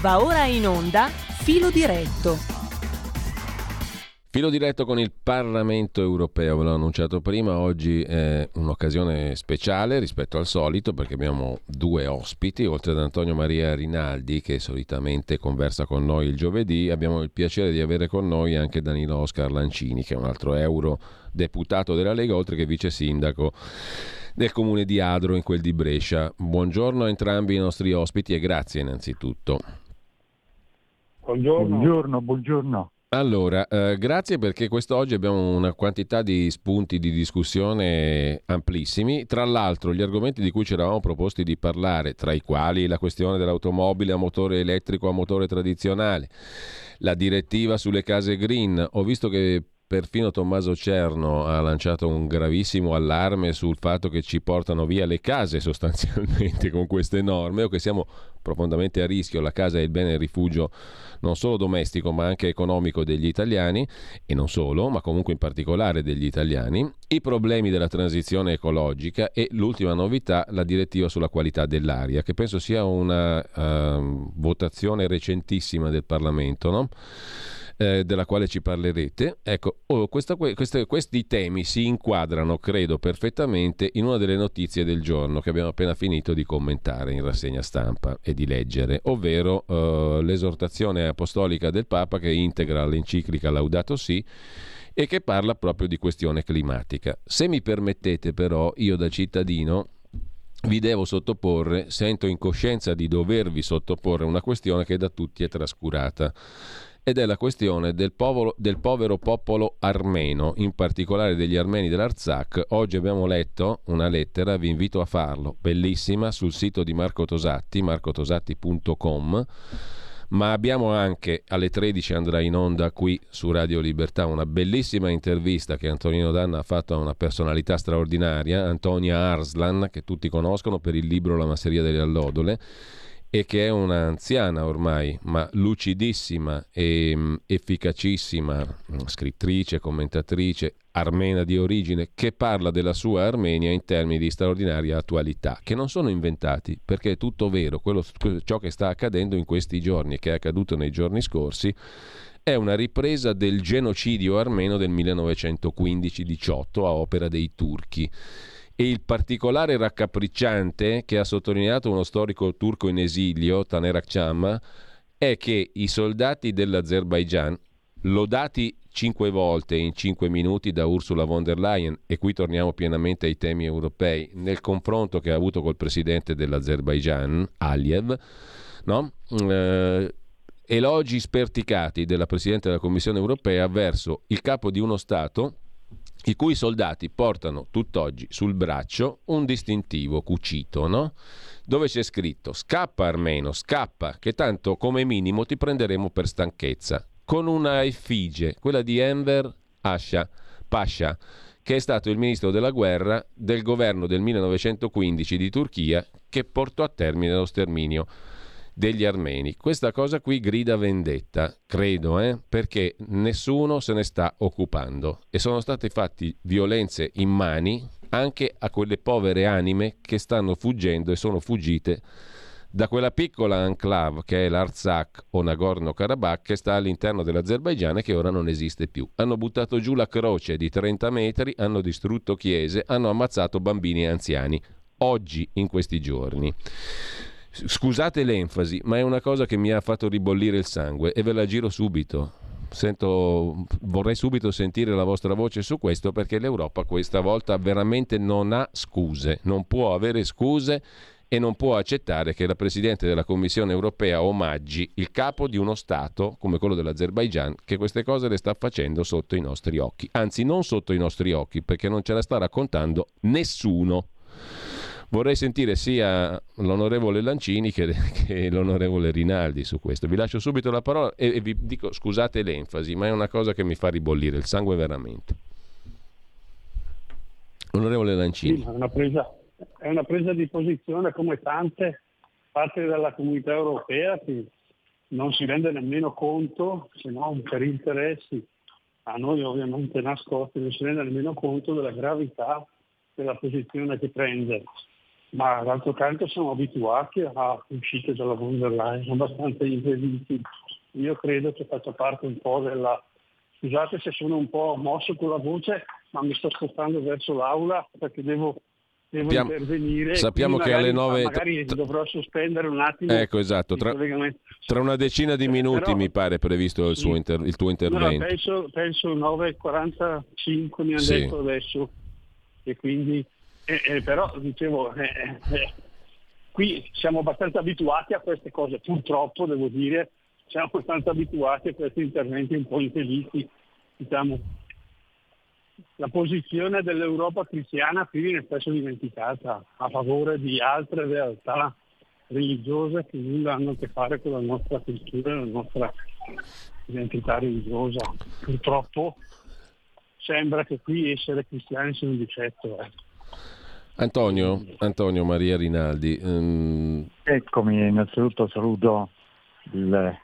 [0.00, 2.36] Va ora in onda Filo diretto.
[4.30, 10.38] Filo diretto con il Parlamento europeo, ve l'ho annunciato prima, oggi è un'occasione speciale rispetto
[10.38, 16.04] al solito perché abbiamo due ospiti, oltre ad Antonio Maria Rinaldi che solitamente conversa con
[16.04, 20.14] noi il giovedì, abbiamo il piacere di avere con noi anche Danilo Oscar Lancini che
[20.14, 23.52] è un altro eurodeputato della Lega oltre che vice sindaco
[24.32, 26.32] del comune di Adro in quel di Brescia.
[26.36, 29.58] Buongiorno a entrambi i nostri ospiti e grazie innanzitutto.
[31.28, 31.76] Buongiorno.
[31.76, 32.92] Buongiorno, buongiorno.
[33.10, 39.26] Allora, eh, grazie perché quest'oggi abbiamo una quantità di spunti di discussione amplissimi.
[39.26, 42.96] Tra l'altro, gli argomenti di cui ci eravamo proposti di parlare, tra i quali la
[42.96, 46.30] questione dell'automobile a motore elettrico a motore tradizionale,
[47.00, 48.86] la direttiva sulle case green.
[48.92, 54.42] Ho visto che Perfino Tommaso Cerno ha lanciato un gravissimo allarme sul fatto che ci
[54.42, 58.06] portano via le case sostanzialmente con queste norme o che siamo
[58.48, 59.40] profondamente a rischio.
[59.40, 60.70] La casa è il bene rifugio
[61.20, 63.86] non solo domestico ma anche economico degli italiani
[64.24, 66.90] e non solo, ma comunque in particolare degli italiani.
[67.08, 72.58] I problemi della transizione ecologica e l'ultima novità, la direttiva sulla qualità dell'aria, che penso
[72.58, 76.70] sia una uh, votazione recentissima del Parlamento.
[76.70, 76.88] No?
[77.78, 79.38] Eh, della quale ci parlerete.
[79.42, 85.00] Ecco, oh, questa, queste, questi temi si inquadrano, credo, perfettamente in una delle notizie del
[85.00, 90.20] giorno che abbiamo appena finito di commentare in rassegna stampa e di leggere, ovvero eh,
[90.22, 94.22] l'esortazione apostolica del Papa che integra l'enciclica Laudato Si
[94.92, 97.16] e che parla proprio di questione climatica.
[97.24, 99.90] Se mi permettete però, io da cittadino
[100.62, 105.48] vi devo sottoporre, sento in coscienza di dovervi sottoporre una questione che da tutti è
[105.48, 106.34] trascurata
[107.08, 112.66] ed è la questione del povero, del povero, popolo armeno, in particolare degli armeni dell'Arzak.
[112.68, 117.80] Oggi abbiamo letto una lettera, vi invito a farlo, bellissima, sul sito di Marco Tosatti,
[117.80, 119.46] marcotosatti.com.
[120.30, 125.78] Ma abbiamo anche alle 13 andrà in onda qui su Radio Libertà una bellissima intervista
[125.78, 130.94] che Antonino Danna ha fatto a una personalità straordinaria, Antonia Arslan, che tutti conoscono per
[130.94, 132.58] il libro La masseria delle allodole
[133.30, 141.58] e che è un'anziana ormai, ma lucidissima e mm, efficacissima mm, scrittrice, commentatrice armena di
[141.58, 146.78] origine che parla della sua Armenia in termini di straordinaria attualità, che non sono inventati,
[146.82, 148.04] perché è tutto vero, quello,
[148.44, 151.74] ciò che sta accadendo in questi giorni e che è accaduto nei giorni scorsi
[152.42, 158.10] è una ripresa del genocidio armeno del 1915-18 a opera dei turchi
[158.80, 164.56] e il particolare raccapricciante che ha sottolineato uno storico turco in esilio, Taner Akçam,
[165.18, 167.58] è che i soldati dell'Azerbaigian,
[168.02, 173.26] lodati cinque volte in cinque minuti da Ursula von der Leyen, e qui torniamo pienamente
[173.26, 178.16] ai temi europei, nel confronto che ha avuto col presidente dell'Azerbaigian, Aliyev,
[178.84, 179.12] no?
[179.28, 180.14] eh,
[180.66, 185.56] elogi sperticati della Presidente della Commissione europea verso il capo di uno Stato
[186.24, 191.14] i cui soldati portano tutt'oggi sul braccio un distintivo cucito, no?
[191.64, 197.46] dove c'è scritto scappa Armeno, scappa, che tanto come minimo ti prenderemo per stanchezza, con
[197.46, 200.28] una effigie, quella di Enver Asha,
[200.66, 201.16] Pasha,
[201.62, 206.82] che è stato il ministro della guerra del governo del 1915 di Turchia che portò
[206.82, 208.06] a termine lo sterminio
[208.78, 209.56] degli armeni.
[209.56, 212.38] Questa cosa qui grida vendetta, credo, eh?
[212.48, 218.96] perché nessuno se ne sta occupando e sono state fatte violenze immani anche a quelle
[218.96, 222.00] povere anime che stanno fuggendo e sono fuggite
[222.70, 228.14] da quella piccola enclave che è l'Artsakh o Nagorno-Karabakh che sta all'interno dell'Azerbaigian e che
[228.14, 229.08] ora non esiste più.
[229.16, 234.08] Hanno buttato giù la croce di 30 metri, hanno distrutto chiese, hanno ammazzato bambini e
[234.08, 234.62] anziani.
[234.98, 236.54] Oggi, in questi giorni.
[237.66, 241.32] Scusate l'enfasi, ma è una cosa che mi ha fatto ribollire il sangue e ve
[241.32, 242.32] la giro subito.
[242.70, 248.52] Sento, vorrei subito sentire la vostra voce su questo perché l'Europa questa volta veramente non
[248.52, 250.82] ha scuse, non può avere scuse
[251.28, 255.74] e non può accettare che la Presidente della Commissione europea omaggi il capo di uno
[255.74, 260.08] Stato come quello dell'Azerbaigian che queste cose le sta facendo sotto i nostri occhi.
[260.12, 264.08] Anzi, non sotto i nostri occhi perché non ce la sta raccontando nessuno.
[265.10, 267.94] Vorrei sentire sia l'onorevole Lancini che,
[268.26, 270.06] che, l'onorevole Rinaldi su questo.
[270.06, 273.54] Vi lascio subito la parola e, e vi dico scusate l'enfasi, ma è una cosa
[273.54, 275.34] che mi fa ribollire il sangue veramente.
[277.72, 278.58] Onorevole Lancini.
[278.58, 279.34] Sì, è, una presa,
[279.78, 282.02] è una presa di posizione come tante
[282.50, 284.44] parti della comunità europea che
[285.08, 288.46] non si rende nemmeno conto, se non per interessi
[289.04, 292.66] a noi ovviamente nascosti, non si rende nemmeno conto della gravità
[293.14, 294.64] della posizione che prende
[295.30, 300.42] ma d'altro canto siamo abituati a uscite dalla von der Leyen abbastanza imprevedibili.
[300.92, 303.02] Io credo che faccia parte un po' della...
[303.58, 307.86] Scusate se sono un po' mosso con la voce, ma mi sto spostando verso l'aula
[307.98, 308.62] perché devo
[309.10, 310.14] devo Sappiamo, intervenire.
[310.16, 311.22] Sappiamo che alle 9...
[311.24, 313.12] Magari dovrò sospendere un attimo.
[313.12, 313.76] Ecco, esatto.
[313.76, 313.94] Tra,
[314.66, 318.18] tra una decina di minuti Però, mi pare previsto il, suo inter, il tuo intervento.
[318.18, 321.20] No, penso, penso 9.45 mi hanno sì.
[321.20, 321.90] detto adesso.
[322.64, 323.24] E quindi,
[323.68, 325.72] eh, eh, però dicevo, eh, eh,
[326.52, 330.10] qui siamo abbastanza abituati a queste cose, purtroppo devo dire,
[330.46, 333.46] siamo abbastanza abituati a questi interventi un po' infelici,
[333.94, 334.38] diciamo,
[335.96, 341.74] la posizione dell'Europa cristiana qui viene spesso dimenticata a favore di altre realtà
[342.28, 345.92] religiose che nulla hanno a che fare con la nostra cultura la nostra
[346.86, 348.00] identità religiosa.
[348.40, 349.16] Purtroppo
[350.16, 352.80] sembra che qui essere cristiani sia un difetto.
[352.80, 353.07] Eh.
[354.00, 356.18] Antonio, Antonio Maria Rinaldi.
[356.22, 357.06] Um...
[357.24, 359.10] Eccomi, innanzitutto saluto
[359.72, 360.16] il,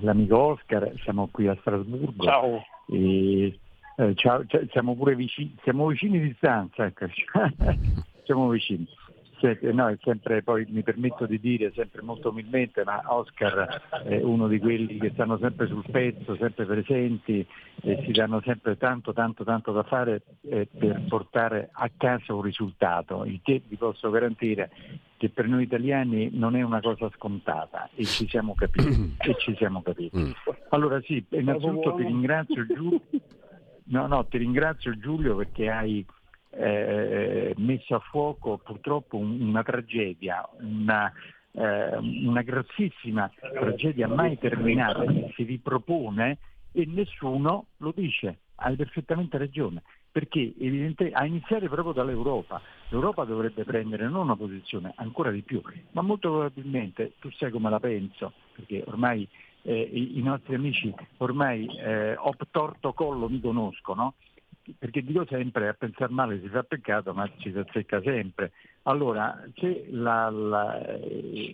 [0.00, 2.24] l'amico Oscar, siamo qui a Strasburgo.
[2.24, 2.62] Ciao.
[2.88, 3.58] E
[3.96, 7.06] eh, cioè, siamo pure vicini, siamo vicini di distanza, ecco.
[8.24, 8.86] siamo vicini.
[9.72, 14.48] No, è sempre, poi mi permetto di dire sempre molto umilmente, ma Oscar è uno
[14.48, 17.46] di quelli che stanno sempre sul pezzo, sempre presenti
[17.82, 22.42] e si danno sempre tanto tanto tanto da fare eh, per portare a casa un
[22.42, 24.70] risultato, il che vi posso garantire
[25.16, 29.16] che per noi italiani non è una cosa scontata e ci siamo capiti.
[29.20, 30.18] e ci siamo capiti.
[30.18, 30.30] Mm.
[30.70, 33.00] Allora sì, innanzitutto ti ringrazio Giulio.
[33.90, 36.06] No, no, ti ringrazio Giulio perché hai
[36.50, 41.12] eh, messo a fuoco purtroppo un, una tragedia, una,
[41.52, 46.38] eh, una grossissima tragedia mai terminata che si ripropone
[46.72, 48.38] e nessuno lo dice.
[48.62, 49.82] Hai perfettamente ragione,
[50.12, 50.52] perché
[51.12, 52.60] a iniziare proprio dall'Europa.
[52.88, 55.62] L'Europa dovrebbe prendere non una posizione, ancora di più,
[55.92, 59.26] ma molto probabilmente, tu sai come la penso, perché ormai
[59.62, 62.16] eh, i, i, nostri amici ormai eh,
[62.50, 64.14] torto collo mi conoscono,
[64.78, 68.52] perché dico sempre a pensare male si fa peccato ma ci si azzecca sempre.
[68.82, 70.80] Allora, se la, la,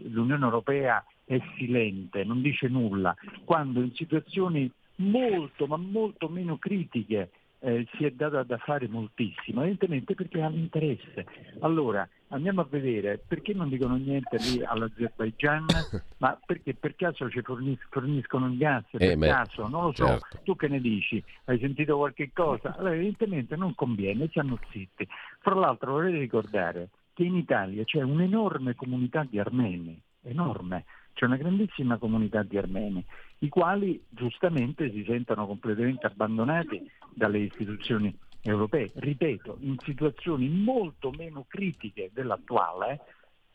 [0.04, 3.14] l'Unione Europea è silente, non dice nulla,
[3.44, 7.30] quando in situazioni molto ma molto meno critiche
[7.66, 11.26] eh, si è data da fare moltissimo, evidentemente perché hanno interesse.
[11.60, 15.66] Allora, andiamo a vedere perché non dicono niente lì all'Azerbaigian,
[16.18, 20.06] ma perché per caso ci fornis- forniscono il gas, per eh caso, non lo so,
[20.06, 20.38] certo.
[20.44, 21.22] tu che ne dici?
[21.46, 22.76] Hai sentito qualche cosa?
[22.76, 25.04] Allora, evidentemente non conviene, stanno zitti.
[25.40, 30.84] Fra l'altro vorrei ricordare che in Italia c'è un'enorme comunità di armeni, enorme,
[31.14, 33.04] c'è una grandissima comunità di armeni,
[33.38, 41.44] i quali giustamente si sentono completamente abbandonati dalle istituzioni europee, ripeto, in situazioni molto meno
[41.49, 43.00] critiche dell'attuale,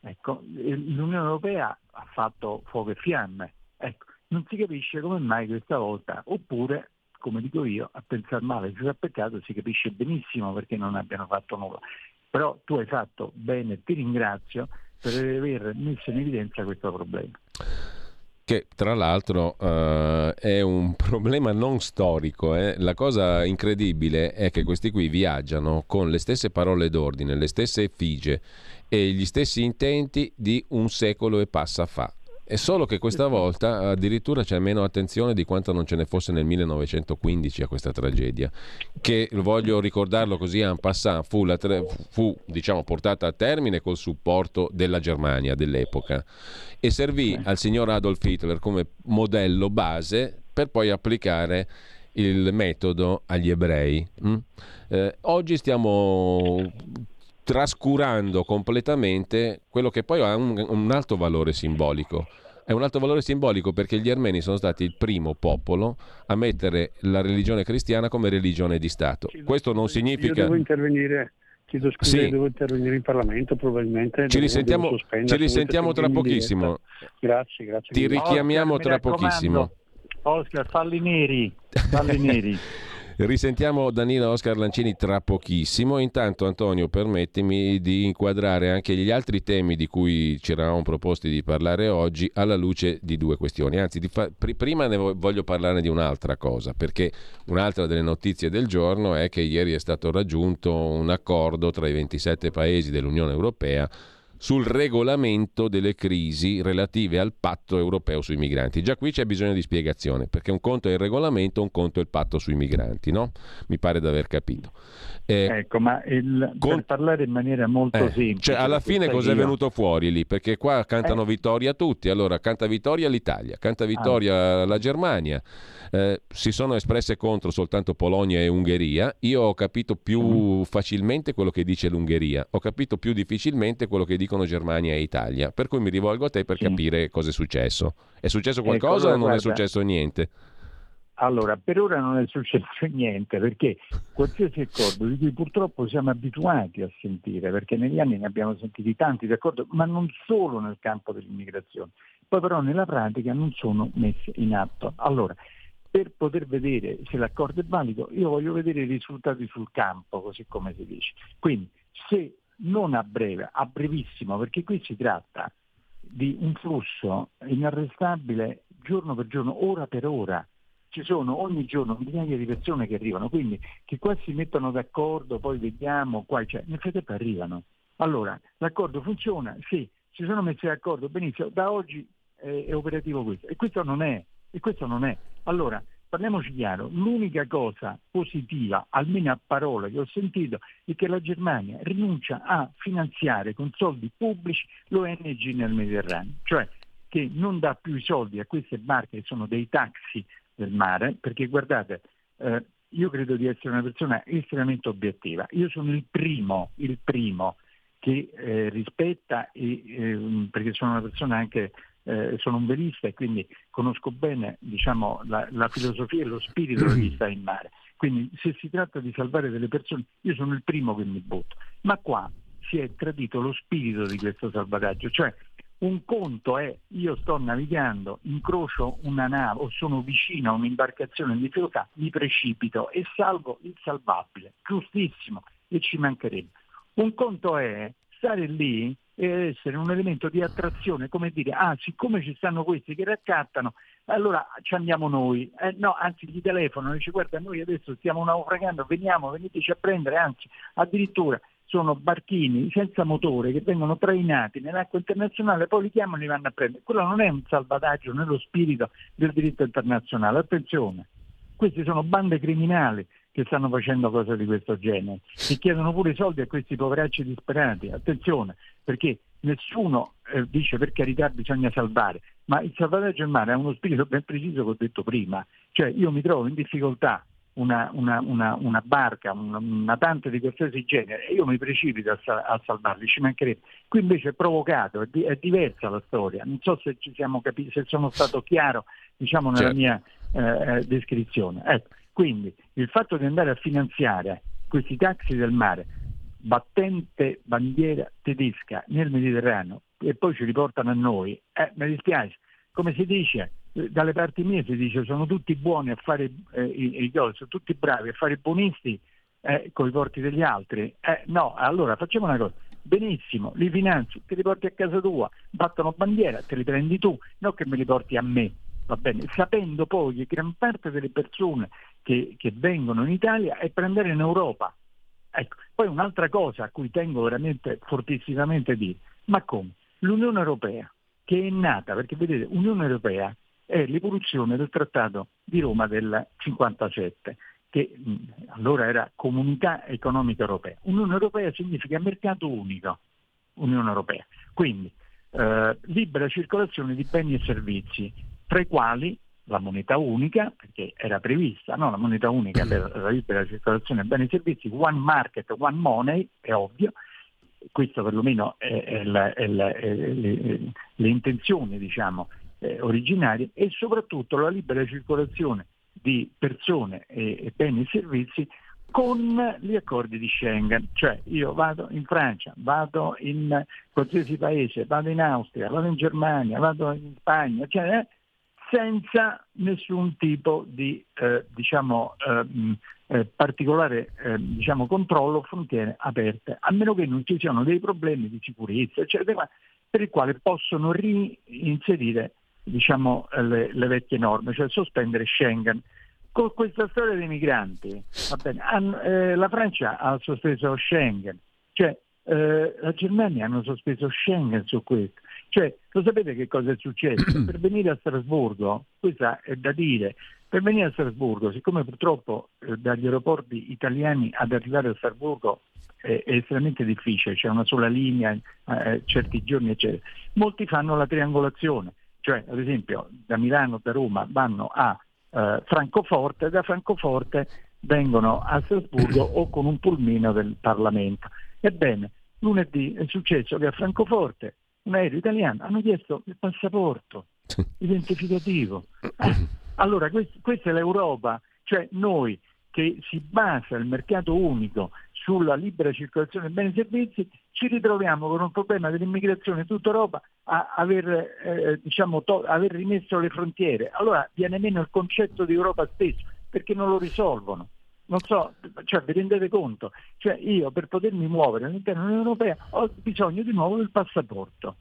[0.01, 3.53] ecco, l'Unione Europea ha fatto fuoco e fiamme.
[3.77, 8.73] Ecco, non si capisce come mai questa volta, oppure, come dico io, a pensare male
[8.75, 11.79] si fa peccato, si capisce benissimo perché non abbiano fatto nulla.
[12.29, 14.67] Però tu hai fatto bene, ti ringrazio
[15.01, 17.37] per aver messo in evidenza questo problema
[18.51, 22.53] che tra l'altro uh, è un problema non storico.
[22.55, 22.75] Eh?
[22.79, 27.83] La cosa incredibile è che questi qui viaggiano con le stesse parole d'ordine, le stesse
[27.83, 28.41] effigie
[28.89, 32.13] e gli stessi intenti di un secolo e passa fa.
[32.43, 36.31] È solo che questa volta addirittura c'è meno attenzione di quanto non ce ne fosse
[36.31, 38.51] nel 1915 a questa tragedia,
[38.99, 44.69] che voglio ricordarlo così en passant, fu, tre, fu diciamo, portata a termine col supporto
[44.73, 46.25] della Germania dell'epoca
[46.79, 51.67] e servì al signor Adolf Hitler come modello base per poi applicare
[52.13, 54.05] il metodo agli ebrei.
[54.25, 54.35] Mm?
[54.89, 56.71] Eh, oggi stiamo
[57.43, 62.27] trascurando completamente quello che poi ha un, un alto valore simbolico
[62.63, 66.93] è un alto valore simbolico perché gli armeni sono stati il primo popolo a mettere
[67.01, 69.29] la religione cristiana come religione di Stato.
[69.43, 70.41] Questo non significa...
[70.41, 71.33] Io devo intervenire
[71.65, 72.29] chiedo scusa, sì.
[72.29, 74.27] devo intervenire in Parlamento probabilmente.
[74.27, 76.79] Ci risentiamo, ci risentiamo tra pochissimo.
[77.19, 77.93] Grazie, grazie.
[77.93, 79.71] Ti richiamiamo Oscar, tra pochissimo.
[80.23, 81.53] Oscar, falli neri.
[81.69, 82.57] Falli neri.
[83.23, 85.99] Risentiamo Danilo Oscar Lancini tra pochissimo.
[85.99, 91.43] Intanto, Antonio, permettimi di inquadrare anche gli altri temi di cui ci eravamo proposti di
[91.43, 93.77] parlare oggi alla luce di due questioni.
[93.77, 94.27] Anzi, fa...
[94.35, 97.11] pr- prima ne voglio parlare di un'altra cosa, perché
[97.45, 101.93] un'altra delle notizie del giorno è che ieri è stato raggiunto un accordo tra i
[101.93, 103.87] 27 paesi dell'Unione Europea
[104.41, 108.81] sul regolamento delle crisi relative al patto europeo sui migranti.
[108.81, 112.01] Già qui c'è bisogno di spiegazione, perché un conto è il regolamento, un conto è
[112.01, 113.33] il patto sui migranti, no?
[113.67, 114.71] Mi pare di aver capito.
[115.25, 116.77] Eh, ecco, ma il, con...
[116.77, 118.39] per parlare in maniera molto eh, semplice...
[118.39, 119.35] Cioè, alla fine cos'è io...
[119.35, 120.25] venuto fuori lì?
[120.25, 121.25] Perché qua cantano eh.
[121.25, 124.65] vittoria tutti, allora canta vittoria l'Italia, canta vittoria ah.
[124.65, 125.39] la Germania,
[125.91, 130.61] eh, si sono espresse contro soltanto Polonia e Ungheria, io ho capito più mm.
[130.63, 135.51] facilmente quello che dice l'Ungheria, ho capito più difficilmente quello che dicono Germania e Italia,
[135.51, 136.63] per cui mi rivolgo a te per sì.
[136.63, 137.95] capire cosa è successo.
[138.19, 140.29] È successo ecco, qualcosa ecco, o non guarda, è successo niente?
[141.15, 143.77] Allora, per ora non è successo niente perché
[144.13, 148.95] qualsiasi accordo di cui purtroppo siamo abituati a sentire, perché negli anni ne abbiamo sentiti
[148.95, 151.91] tanti d'accordo, ma non solo nel campo dell'immigrazione,
[152.27, 154.93] poi però nella pratica non sono messi in atto.
[154.95, 155.35] Allora,
[155.89, 160.45] per poter vedere se l'accordo è valido, io voglio vedere i risultati sul campo, così
[160.47, 161.11] come si dice.
[161.37, 161.69] Quindi,
[162.07, 165.51] se non a breve, a brevissimo, perché qui si tratta
[165.99, 170.45] di un flusso inarrestabile giorno per giorno, ora per ora.
[170.89, 175.39] Ci sono ogni giorno migliaia di persone che arrivano, quindi che qua si mettono d'accordo,
[175.39, 177.63] poi vediamo, qua, cioè, nel frattempo arrivano.
[177.97, 179.55] Allora, l'accordo funziona?
[179.69, 183.47] Sì, si sono messi d'accordo, benissimo, da oggi è, è operativo questo.
[183.47, 185.17] E questo non è, e questo non è.
[185.43, 191.21] Allora, parliamoci chiaro, l'unica cosa positiva, almeno a parole che ho sentito, è che la
[191.21, 196.67] Germania rinuncia a finanziare con soldi pubblici l'ONG nel Mediterraneo, cioè
[197.07, 201.15] che non dà più i soldi a queste barche che sono dei taxi del mare,
[201.17, 202.01] perché guardate,
[202.39, 207.55] eh, io credo di essere una persona estremamente obiettiva, io sono il primo, il primo
[207.99, 211.71] che eh, rispetta, e, eh, perché sono una persona anche
[212.03, 216.91] eh, sono un velista e quindi conosco bene diciamo, la, la, filosofia e lo spirito
[216.93, 217.71] di chi sta in mare.
[217.95, 221.55] Quindi se si tratta di salvare delle persone, io sono il primo che mi butto.
[221.81, 222.29] Ma qua
[222.61, 225.33] si è tradito lo spirito di questo salvataggio, cioè
[225.79, 231.41] un conto è io sto navigando, incrocio una nave o sono vicino a un'imbarcazione in
[231.41, 236.49] difficoltà, mi precipito e salvo il salvabile, giustissimo, e ci mancherebbe.
[236.93, 242.21] Un conto è stare lì e essere un elemento di attrazione, come dire, ah, siccome
[242.21, 243.73] ci stanno questi che raccattano,
[244.05, 245.51] allora ci andiamo noi.
[245.59, 250.17] Eh, no, anzi gli telefonano, dice guarda noi adesso stiamo naufragando, veniamo, veniteci a prendere,
[250.17, 251.39] anzi addirittura
[251.71, 256.49] sono barchini senza motore che vengono trainati nell'acqua internazionale, poi li chiamano e li vanno
[256.49, 256.83] a prendere.
[256.83, 261.07] Quello non è un salvataggio nello spirito del diritto internazionale, attenzione.
[261.55, 266.15] Queste sono bande criminali che stanno facendo cose di questo genere e chiedono pure i
[266.15, 267.89] soldi a questi poveracci disperati.
[267.89, 273.57] Attenzione, perché nessuno eh, dice per carità bisogna salvare, ma il salvataggio in mare ha
[273.57, 277.89] uno spirito ben preciso che ho detto prima, cioè io mi trovo in difficoltà una,
[277.93, 282.17] una, una, una barca, una, una, tante di qualsiasi genere e io mi precipito a,
[282.17, 283.61] a salvarli, ci mancherebbe.
[283.87, 287.41] Qui invece è provocato, è, di, è, diversa la storia, non so se ci siamo
[287.41, 288.85] capiti, se sono stato chiaro
[289.17, 289.77] diciamo, nella certo.
[289.77, 290.01] mia
[290.33, 291.61] eh, eh descrizione.
[291.65, 291.89] Ecco.
[292.11, 295.85] Quindi il fatto di andare a finanziare questi taxi del mare
[296.37, 302.37] battente bandiera tedesca nel Mediterraneo e poi ci riportano a noi, eh, mi dispiace,
[302.71, 306.63] come si dice, eh, dalle parti mie si dice sono tutti buoni a fare eh,
[306.63, 308.99] i, i sono tutti bravi a fare i buonisti
[309.41, 310.93] eh, con i porti degli altri.
[310.99, 315.29] Eh, no, allora facciamo una cosa, benissimo, li finanzi, te li porti a casa tua,
[315.51, 318.51] battono bandiera, te li prendi tu, non che me li porti a me
[318.97, 319.25] bene?
[319.33, 321.69] sapendo poi che gran parte delle persone
[322.01, 324.73] che, che vengono in Italia è per andare in Europa.
[325.31, 325.55] Ecco.
[325.73, 329.71] Poi un'altra cosa a cui tengo veramente fortissimamente a dire, ma come?
[329.99, 330.91] L'Unione Europea,
[331.23, 333.33] che è nata, perché vedete, l'Unione Europea
[333.65, 337.37] è l'evoluzione del Trattato di Roma del 57,
[337.69, 338.15] che mh,
[338.49, 340.77] allora era Comunità Economica Europea.
[340.83, 342.99] Unione Europea significa mercato unico,
[343.55, 344.25] Unione Europea.
[344.53, 344.91] Quindi
[345.31, 348.11] eh, libera circolazione di beni e servizi,
[348.51, 351.89] tra i quali la moneta unica, perché era prevista no?
[351.89, 356.51] la moneta unica per la libera circolazione beni e servizi, one market, one money, è
[356.51, 356.91] ovvio,
[357.71, 362.27] questo perlomeno è, è, la, è, la, è le, le, intenzioni diciamo,
[362.59, 368.45] eh, originarie, e soprattutto la libera circolazione di persone e, e beni e servizi
[368.91, 375.07] con gli accordi di Schengen, cioè io vado in Francia, vado in qualsiasi paese, vado
[375.07, 378.07] in Austria, vado in Germania, vado in Spagna, cioè, eh,
[378.71, 386.71] senza nessun tipo di eh, diciamo, ehm, eh, particolare eh, diciamo, controllo, frontiere aperte, a
[386.71, 389.47] meno che non ci siano dei problemi di sicurezza, eccetera,
[389.89, 392.31] per i quali possono reinserire
[392.63, 395.81] diciamo, le, le, vecchie norme, cioè sospendere Schengen.
[396.31, 398.01] Con questa storia dei migranti,
[398.41, 401.37] bene, hanno, eh, la Francia ha sospeso Schengen,
[401.73, 405.20] cioè eh, la Germania hanno sospeso Schengen su questo.
[405.51, 407.25] Cioè, lo sapete che cosa è successo?
[407.43, 410.15] per venire a Strasburgo, questa è da dire,
[410.47, 415.63] per venire a Strasburgo, siccome purtroppo eh, dagli aeroporti italiani ad arrivare a Strasburgo
[415.97, 420.01] è, è estremamente difficile, c'è una sola linea, eh, certi giorni eccetera,
[420.35, 421.91] molti fanno la triangolazione,
[422.21, 424.97] cioè ad esempio da Milano, da Roma vanno a
[425.31, 427.49] eh, Francoforte, da Francoforte
[427.81, 431.27] vengono a Strasburgo o con un pulmino del Parlamento.
[431.59, 437.25] Ebbene, lunedì è successo che a Francoforte un aereo italiano hanno chiesto il passaporto
[437.79, 438.85] identificativo.
[439.75, 445.91] Allora, quest- questa è l'Europa, cioè noi che si basa il mercato unico sulla libera
[445.91, 450.73] circolazione dei beni e servizi, ci ritroviamo con un problema dell'immigrazione in tutta Europa a
[450.75, 453.89] aver, eh, diciamo, to- aver rimesso le frontiere.
[453.91, 457.69] Allora viene meno il concetto di Europa stesso, perché non lo risolvono.
[458.11, 458.53] Non so,
[458.83, 459.93] cioè vi rendete conto?
[460.17, 464.75] Cioè io per potermi muovere all'interno dell'Unione Europea ho bisogno di nuovo del passaporto.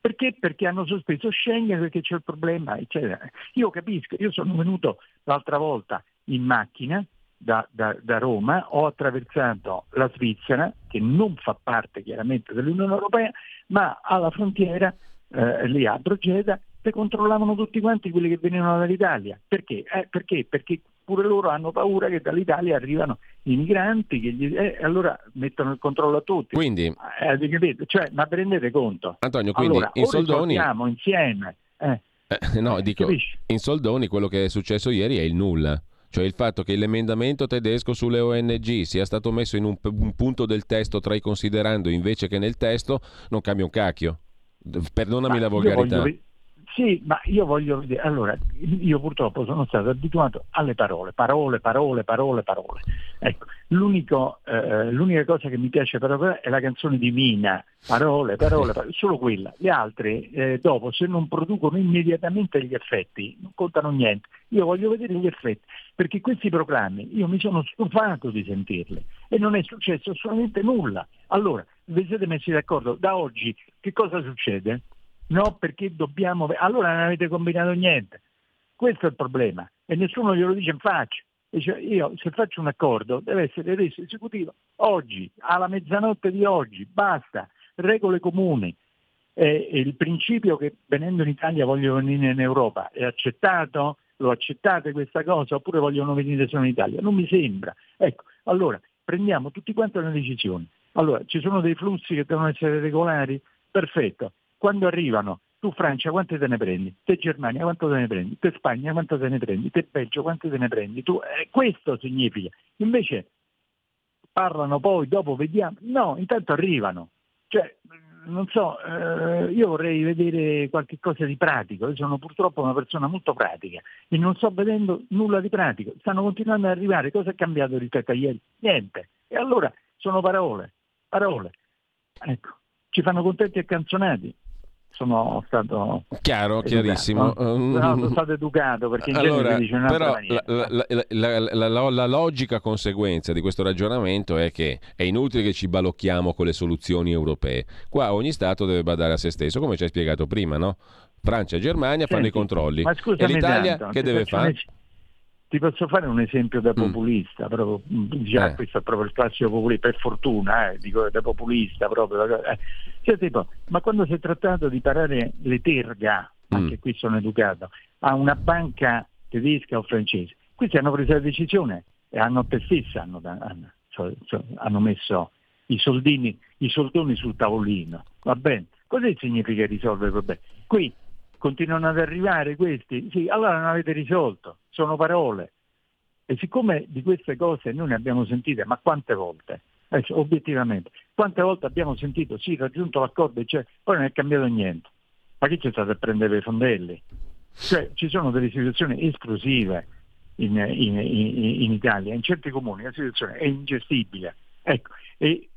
[0.00, 0.34] Perché?
[0.38, 3.18] Perché hanno sospeso Schengen, perché c'è il problema, eccetera.
[3.54, 7.04] Io capisco, io sono venuto l'altra volta in macchina
[7.36, 13.30] da, da, da, Roma, ho attraversato la Svizzera, che non fa parte chiaramente dell'Unione Europea,
[13.68, 14.92] ma alla frontiera,
[15.28, 19.38] eh, lì a Brogeda, se controllavano tutti quanti quelli che venivano dall'Italia.
[19.46, 19.82] Perché?
[19.92, 20.46] Eh, perché?
[20.48, 25.72] Perché pure loro hanno paura che dall'Italia arrivano i migranti e gli, eh, allora mettono
[25.72, 26.54] il controllo a tutti.
[26.54, 29.16] Quindi, eh, cioè, ma prendete conto?
[29.18, 30.56] Antonio, quindi allora, in soldoni...
[30.86, 31.56] insieme.
[31.78, 32.00] Eh.
[32.28, 33.08] Eh, no, dico,
[33.46, 35.80] in soldoni quello che è successo ieri è il nulla.
[36.08, 40.46] Cioè il fatto che l'emendamento tedesco sulle ONG sia stato messo in un, un punto
[40.46, 43.00] del testo tra i considerando invece che nel testo
[43.30, 44.20] non cambia un cacchio.
[44.94, 45.98] Perdonami ma la volgarità.
[45.98, 46.18] Voglio,
[46.76, 52.04] sì, ma io voglio vedere, allora, io purtroppo sono stato abituato alle parole, parole, parole,
[52.04, 52.82] parole, parole.
[53.18, 58.74] Ecco, eh, l'unica cosa che mi piace però è la canzone di Mina, parole, parole,
[58.74, 59.54] parole solo quella.
[59.56, 64.28] Gli altri, eh, dopo, se non producono immediatamente gli effetti, non contano niente.
[64.48, 65.64] Io voglio vedere gli effetti,
[65.94, 71.08] perché questi proclami, io mi sono stufato di sentirli e non è successo assolutamente nulla.
[71.28, 72.98] Allora, vi siete messi d'accordo?
[73.00, 74.82] Da oggi che cosa succede?
[75.28, 76.48] No, perché dobbiamo...
[76.58, 78.22] Allora non avete combinato niente.
[78.74, 79.68] Questo è il problema.
[79.84, 81.22] E nessuno glielo dice in faccia.
[81.48, 86.84] Dice, io se faccio un accordo deve essere reso esecutivo oggi, alla mezzanotte di oggi,
[86.84, 88.74] basta, regole comuni.
[89.32, 93.98] E, il principio che venendo in Italia vogliono venire in Europa è accettato?
[94.20, 97.00] Lo accettate questa cosa oppure vogliono venire solo in Italia?
[97.00, 97.74] Non mi sembra.
[97.96, 100.66] Ecco, allora prendiamo tutti quanti una decisione.
[100.92, 103.40] Allora, ci sono dei flussi che devono essere regolari?
[103.70, 106.94] Perfetto quando arrivano, tu Francia quante te ne prendi?
[107.02, 108.38] Te Germania quanto te ne prendi?
[108.38, 109.70] Te Spagna quanto te ne prendi?
[109.70, 111.02] Te Belgio quante te ne prendi?
[111.02, 112.48] Tu, eh, questo significa.
[112.76, 113.30] Invece
[114.32, 115.76] parlano poi, dopo vediamo.
[115.80, 117.10] No, intanto arrivano.
[117.48, 117.76] Cioè,
[118.26, 123.06] non so, eh, io vorrei vedere qualche cosa di pratico, io sono purtroppo una persona
[123.06, 127.34] molto pratica e non sto vedendo nulla di pratico, stanno continuando ad arrivare, cosa è
[127.34, 128.40] cambiato rispetto a ieri?
[128.58, 129.10] Niente.
[129.28, 130.74] E allora sono parole,
[131.08, 131.52] parole.
[132.18, 132.56] Ecco,
[132.90, 134.34] ci fanno contenti e canzonati
[134.96, 137.32] sono stato chiaro, educato, chiarissimo.
[137.36, 137.56] No?
[137.56, 137.80] Mm.
[137.80, 143.42] sono stato educato perché in allora, dice però la, la, la, la, logica conseguenza di
[143.42, 147.66] questo ragionamento è che è inutile che ci balocchiamo con le soluzioni europee.
[147.90, 150.76] Qua ogni Stato deve badare a se stesso, come ci hai spiegato prima, no?
[151.22, 152.82] Francia e Germania Senti, fanno i controlli.
[152.82, 154.54] e l'Italia tanto, che deve fare?
[155.48, 156.74] Ti posso fare un esempio da mm.
[156.74, 157.48] populista, mm.
[157.48, 157.80] proprio,
[158.22, 158.54] già eh.
[158.54, 162.42] questo è proprio il classico populista, per fortuna, eh, dico da populista proprio.
[162.42, 162.58] Eh.
[163.02, 166.80] Cioè, tipo, ma quando si è trattato di parare le terga, anche mm.
[166.80, 172.18] qui sono educato, a una banca tedesca o francese, questi hanno preso la decisione e
[172.18, 175.30] a notte stessa hanno, hanno, cioè, cioè, hanno messo
[175.66, 178.66] i soldini, i soldoni sul tavolino, va bene?
[178.86, 180.40] Cosa significa risolvere il problema?
[180.66, 180.92] Qui
[181.38, 185.52] continuano ad arrivare questi, sì, allora non avete risolto, sono parole.
[186.26, 189.60] E siccome di queste cose noi ne abbiamo sentite, ma quante volte?
[189.88, 194.88] Adesso, obiettivamente, quante volte abbiamo sentito, sì, raggiunto l'accordo, cioè, poi non è cambiato niente.
[195.38, 197.00] Ma chi c'è stato a prendere i fondelli?
[197.54, 199.86] Cioè, ci sono delle situazioni esplosive
[200.36, 204.34] in, in, in, in Italia, in certi comuni la situazione è ingestibile.
[204.62, 205.48] Ecco, e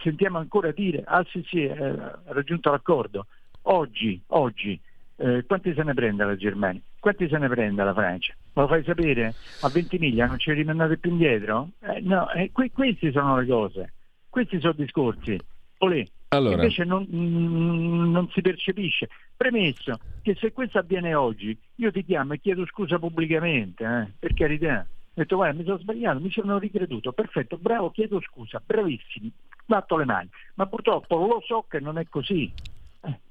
[0.00, 3.26] sentiamo ancora dire, ah sì sì, eh, raggiunto l'accordo.
[3.62, 4.80] Oggi, oggi
[5.16, 6.80] eh, quanti se ne prende la Germania?
[6.98, 8.34] Quanti se ne prende la Francia?
[8.54, 9.34] Me lo fai sapere?
[9.60, 11.70] A 20 miglia non ci rimandate più indietro?
[11.80, 13.92] Eh, no, eh, que- queste sono le cose,
[14.28, 15.38] questi sono discorsi.
[15.78, 16.06] Olè.
[16.28, 16.54] Allora.
[16.54, 19.08] Invece non, mm, non, si percepisce.
[19.36, 24.32] Premesso che se questo avviene oggi, io ti chiamo e chiedo scusa pubblicamente, eh, per
[24.32, 24.86] carità.
[25.14, 29.30] Ho detto guarda mi sono sbagliato, mi sono ricreduto, perfetto, bravo, chiedo scusa, bravissimi,
[29.62, 32.50] sbatto le mani, ma purtroppo lo so che non è così.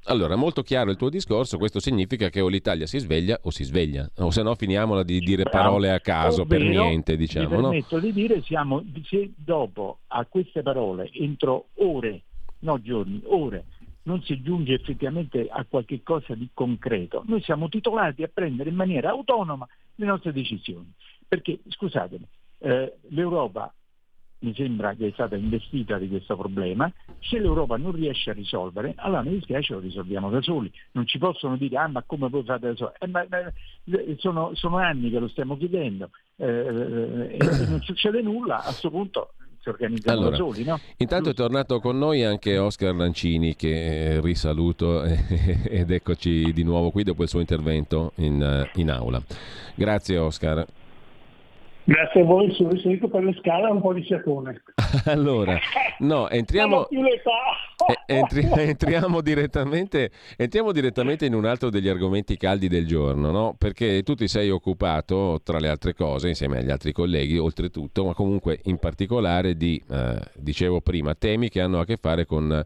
[0.05, 3.63] Allora, molto chiaro il tuo discorso, questo significa che o l'Italia si sveglia o si
[3.63, 7.47] sveglia, o se no finiamola di dire parole a caso per niente, diciamo.
[7.47, 8.01] Mi permetto no?
[8.01, 12.23] di dire, siamo, se dopo a queste parole, entro ore,
[12.59, 13.65] no giorni, ore,
[14.03, 18.75] non si giunge effettivamente a qualche cosa di concreto, noi siamo titolati a prendere in
[18.75, 20.91] maniera autonoma le nostre decisioni.
[21.27, 22.27] Perché, scusatemi,
[22.59, 23.73] eh, l'Europa
[24.41, 28.93] mi sembra che è stata investita di questo problema, se l'Europa non riesce a risolvere,
[28.97, 32.43] allora mi dispiace lo risolviamo da soli, non ci possono dire ah ma come voi
[32.43, 33.51] fate da soli, eh, ma, ma,
[34.17, 38.89] sono, sono, anni che lo stiamo chiedendo eh, eh, e non succede nulla, a questo
[38.89, 40.63] punto si organizzano allora, da soli.
[40.63, 40.79] No?
[40.97, 46.89] Intanto è tornato con noi anche Oscar Lancini che eh, risaluto ed eccoci di nuovo
[46.89, 49.21] qui dopo il suo intervento in, in aula.
[49.75, 50.65] Grazie Oscar.
[51.83, 54.61] Grazie a voi, sono risalito per le scale un po' di fiatone.
[55.05, 55.57] allora,
[55.99, 56.87] no, entriamo,
[58.05, 63.55] entri, entriamo, direttamente, entriamo, direttamente, in un altro degli argomenti caldi del giorno, no?
[63.57, 68.13] perché tu ti sei occupato, tra le altre cose, insieme agli altri colleghi, oltretutto, ma
[68.13, 72.63] comunque in particolare di, eh, dicevo prima, temi che hanno a che fare con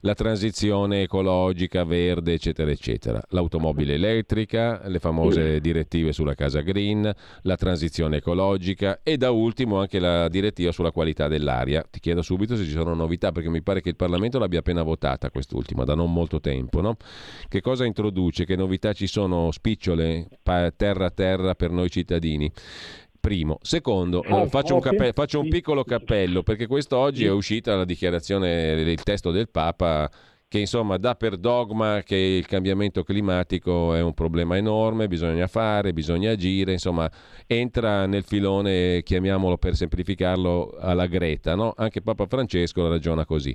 [0.00, 3.22] la transizione ecologica, verde, eccetera, eccetera.
[3.30, 9.98] L'automobile elettrica, le famose direttive sulla casa green, la transizione ecologica e da ultimo anche
[9.98, 11.84] la direttiva sulla qualità dell'aria.
[11.88, 14.82] Ti chiedo subito se ci sono novità perché mi pare che il Parlamento l'abbia appena
[14.82, 16.80] votata quest'ultima, da non molto tempo.
[16.80, 16.96] No?
[17.48, 18.44] Che cosa introduce?
[18.44, 20.28] Che novità ci sono spicciole,
[20.76, 22.50] terra a terra per noi cittadini?
[23.28, 23.58] Primo.
[23.60, 28.70] Secondo, oh, faccio, un cappello, faccio, un piccolo cappello perché quest'oggi è uscita la dichiarazione,
[28.72, 30.10] il testo del Papa
[30.48, 35.92] che insomma dà per dogma che il cambiamento climatico è un problema enorme, bisogna fare,
[35.92, 37.10] bisogna agire, insomma
[37.46, 41.74] entra nel filone, chiamiamolo per semplificarlo, alla Greta, no?
[41.76, 43.54] anche Papa Francesco ragiona così.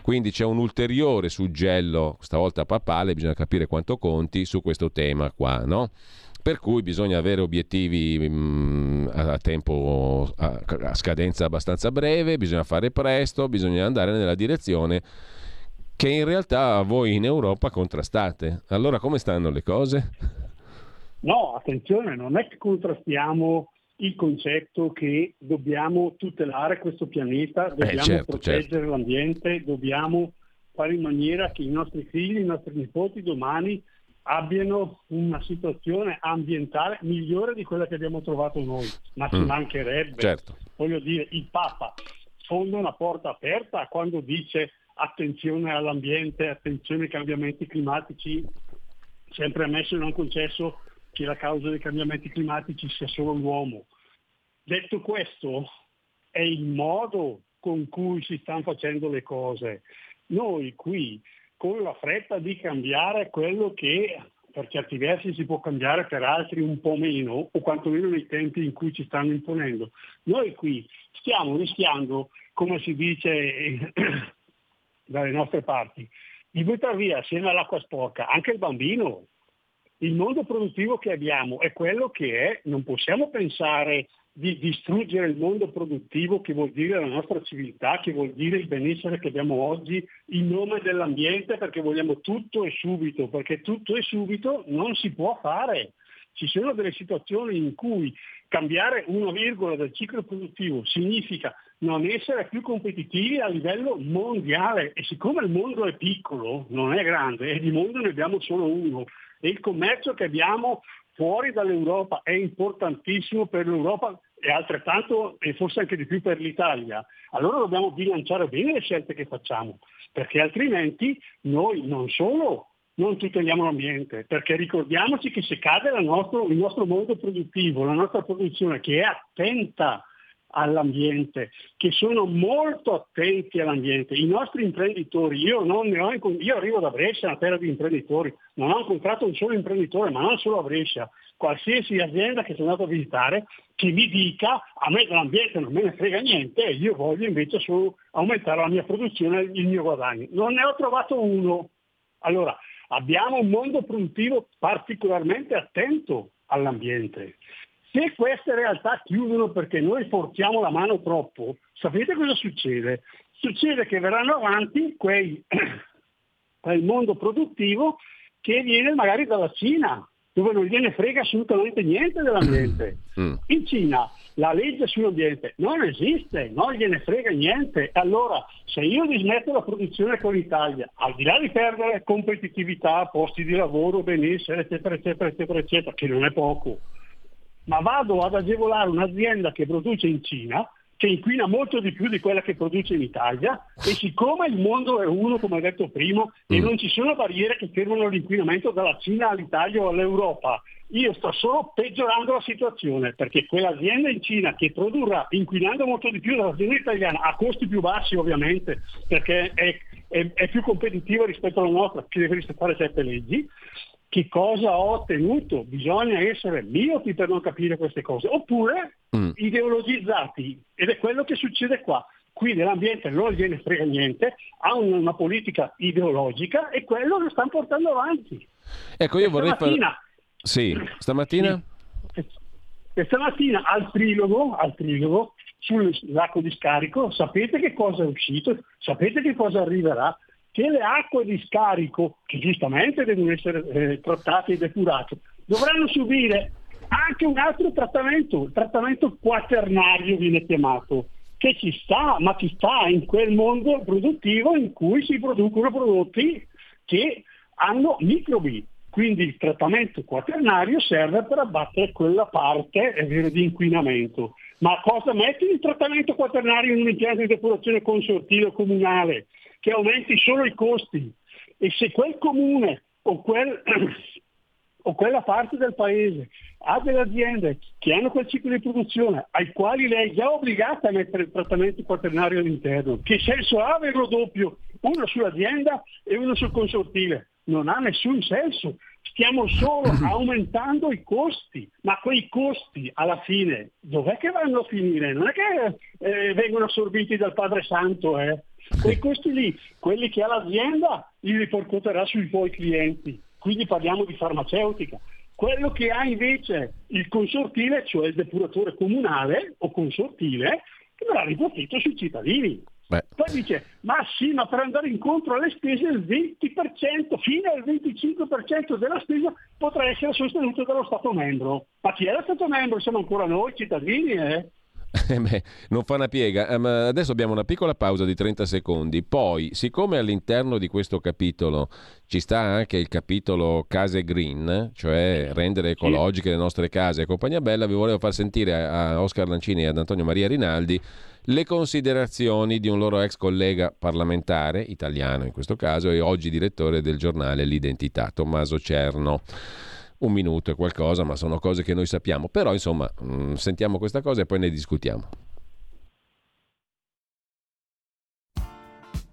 [0.00, 5.62] Quindi c'è un ulteriore suggello, stavolta papale, bisogna capire quanto conti su questo tema qua,
[5.66, 5.90] no?
[6.42, 12.64] Per cui bisogna avere obiettivi mh, mm, a tempo, a, a scadenza abbastanza breve, bisogna
[12.64, 15.02] fare presto, bisogna andare nella direzione
[16.00, 18.62] che in realtà voi in Europa contrastate.
[18.68, 20.10] Allora come stanno le cose?
[21.20, 28.00] No, attenzione, non è che contrastiamo il concetto che dobbiamo tutelare questo pianeta, eh, dobbiamo
[28.00, 28.88] eh, certo, proteggere certo.
[28.88, 30.32] l'ambiente, dobbiamo
[30.72, 33.82] fare in maniera che i nostri figli, i nostri nipoti domani
[34.30, 39.44] abbiano una situazione ambientale migliore di quella che abbiamo trovato noi, ma ci mm.
[39.44, 40.20] mancherebbe.
[40.20, 40.56] Certo.
[40.76, 41.92] Voglio dire, il Papa
[42.46, 48.44] fonda una porta aperta quando dice attenzione all'ambiente, attenzione ai cambiamenti climatici,
[49.30, 50.78] sempre ammesso e non concesso
[51.10, 53.86] che la causa dei cambiamenti climatici sia solo l'uomo.
[54.62, 55.68] Detto questo,
[56.30, 59.82] è il modo con cui si stanno facendo le cose.
[60.26, 61.20] Noi qui
[61.60, 64.18] con la fretta di cambiare quello che
[64.50, 68.64] per certi versi si può cambiare, per altri un po' meno, o quantomeno nei tempi
[68.64, 69.90] in cui ci stanno imponendo.
[70.22, 73.92] Noi qui stiamo rischiando, come si dice
[75.04, 76.08] dalle nostre parti,
[76.50, 79.26] di buttare via assieme all'acqua sporca anche il bambino.
[79.98, 85.36] Il mondo produttivo che abbiamo è quello che è, non possiamo pensare di distruggere il
[85.36, 89.54] mondo produttivo che vuol dire la nostra civiltà, che vuol dire il benessere che abbiamo
[89.54, 95.10] oggi in nome dell'ambiente perché vogliamo tutto e subito, perché tutto e subito non si
[95.12, 95.94] può fare.
[96.32, 98.14] Ci sono delle situazioni in cui
[98.48, 105.02] cambiare una virgola del ciclo produttivo significa non essere più competitivi a livello mondiale e
[105.04, 109.04] siccome il mondo è piccolo, non è grande, e di mondo ne abbiamo solo uno
[109.40, 110.82] e il commercio che abbiamo
[111.20, 117.04] fuori dall'Europa è importantissimo per l'Europa e altrettanto e forse anche di più per l'Italia,
[117.32, 119.80] allora dobbiamo bilanciare bene le scelte che facciamo,
[120.12, 126.56] perché altrimenti noi non solo non tuteliamo l'ambiente, perché ricordiamoci che se cade nostro, il
[126.56, 130.02] nostro mondo produttivo, la nostra produzione che è attenta
[130.50, 134.14] all'ambiente, che sono molto attenti all'ambiente.
[134.14, 138.80] I nostri imprenditori, io, ho, io arrivo da Brescia, una terra di imprenditori, non ho
[138.80, 141.10] incontrato un solo imprenditore, ma non solo a Brescia,
[141.40, 145.84] qualsiasi azienda che sono andato a visitare che mi dica a me dell'ambiente non me
[145.84, 150.26] ne frega niente io voglio invece solo aumentare la mia produzione e il mio guadagno.
[150.32, 151.70] Non ne ho trovato uno.
[152.18, 152.54] Allora,
[152.88, 157.38] abbiamo un mondo produttivo particolarmente attento all'ambiente.
[157.92, 163.02] Se queste realtà chiudono perché noi forziamo la mano troppo, sapete cosa succede?
[163.32, 165.42] Succede che verranno avanti quei,
[166.60, 167.98] quel mondo produttivo
[168.40, 172.98] che viene magari dalla Cina, dove non gliene frega assolutamente niente dell'ambiente.
[173.20, 173.34] Mm.
[173.48, 177.90] In Cina la legge sull'ambiente non esiste, non gliene frega niente.
[177.92, 183.44] Allora, se io dismetto la produzione con l'Italia, al di là di perdere competitività, posti
[183.44, 186.78] di lavoro, benessere, eccetera, eccetera, eccetera, eccetera, che non è poco,
[187.70, 192.18] ma vado ad agevolare un'azienda che produce in Cina, che inquina molto di più di
[192.18, 196.24] quella che produce in Italia e siccome il mondo è uno, come ho detto prima,
[196.24, 196.56] mm.
[196.56, 201.30] e non ci sono barriere che fermano l'inquinamento dalla Cina all'Italia o all'Europa, io sto
[201.30, 206.74] solo peggiorando la situazione perché quell'azienda in Cina che produrrà inquinando molto di più dell'azienda
[206.74, 209.78] italiana a costi più bassi ovviamente perché è,
[210.08, 213.48] è, è più competitiva rispetto alla nostra che deve rispettare certe leggi,
[214.10, 215.62] che cosa ho ottenuto?
[215.62, 219.30] Bisogna essere miopi per non capire queste cose, oppure mm.
[219.36, 222.04] ideologizzati ed è quello che succede qua.
[222.32, 227.90] Qui dell'ambiente non gliene frega niente, ha una, politica ideologica e quello lo stanno portando
[227.90, 228.44] avanti.
[228.96, 229.96] Ecco, io e vorrei stamattina,
[230.42, 231.62] Sì, stamattina?
[232.12, 232.24] Sì.
[232.94, 238.58] E stamattina al trilogo, al trilogo sul lago di scarico, sapete che cosa è uscito?
[238.78, 240.18] Sapete che cosa arriverà?
[240.52, 246.52] Che le acque di scarico, che giustamente devono essere eh, trattate e depurate, dovranno subire
[246.88, 252.86] anche un altro trattamento, il trattamento quaternario viene chiamato, che ci sta, ma ci sta
[252.88, 256.46] in quel mondo produttivo in cui si producono prodotti
[256.84, 258.66] che hanno microbi.
[258.90, 264.34] Quindi il trattamento quaternario serve per abbattere quella parte vero, di inquinamento.
[264.58, 269.28] Ma cosa metti il trattamento quaternario in un impianto di depurazione consortile comunale?
[269.60, 271.12] Che aumenti solo i costi
[271.58, 273.62] e se quel comune o, quel,
[274.82, 276.30] o quella parte del paese
[276.62, 280.88] ha delle aziende che hanno quel ciclo di produzione ai quali lei è già obbligata
[280.88, 286.34] a mettere il trattamento quaternario all'interno, che senso ha averlo doppio, uno sull'azienda e uno
[286.34, 287.28] sul consortile?
[287.44, 294.16] Non ha nessun senso, stiamo solo aumentando i costi, ma quei costi alla fine dov'è
[294.18, 295.12] che vanno a finire?
[295.12, 298.44] Non è che eh, vengono assorbiti dal Padre Santo, eh?
[298.80, 303.20] Quei costi lì, quelli che ha l'azienda, li ripercuoterà sui suoi clienti.
[303.38, 304.98] Quindi parliamo di farmaceutica.
[305.34, 310.62] Quello che ha invece il consortile, cioè il depuratore comunale o consortile,
[310.94, 312.62] che verrà ripartito sui cittadini.
[312.90, 313.04] Beh.
[313.14, 318.76] Poi dice, ma sì, ma per andare incontro alle spese il 20%, fino al 25%
[318.76, 321.66] della spesa potrà essere sostenuto dallo Stato membro.
[321.82, 322.80] Ma chi è lo Stato membro?
[322.80, 324.50] Siamo ancora noi cittadini, eh?
[325.10, 326.54] Eh beh, non fa una piega.
[326.56, 329.02] Um, adesso abbiamo una piccola pausa di 30 secondi.
[329.02, 331.68] Poi, siccome all'interno di questo capitolo
[332.06, 337.40] ci sta anche il capitolo case green, cioè rendere ecologiche le nostre case e compagnia
[337.40, 340.80] bella, vi volevo far sentire a Oscar Lancini e ad Antonio Maria Rinaldi
[341.24, 346.80] le considerazioni di un loro ex collega parlamentare, italiano in questo caso, e oggi direttore
[346.80, 349.20] del giornale L'Identità, Tommaso Cerno
[350.00, 352.28] un minuto e qualcosa, ma sono cose che noi sappiamo.
[352.28, 355.08] Però, insomma, mh, mm, sentiamo questa cosa e poi ne discutiamo.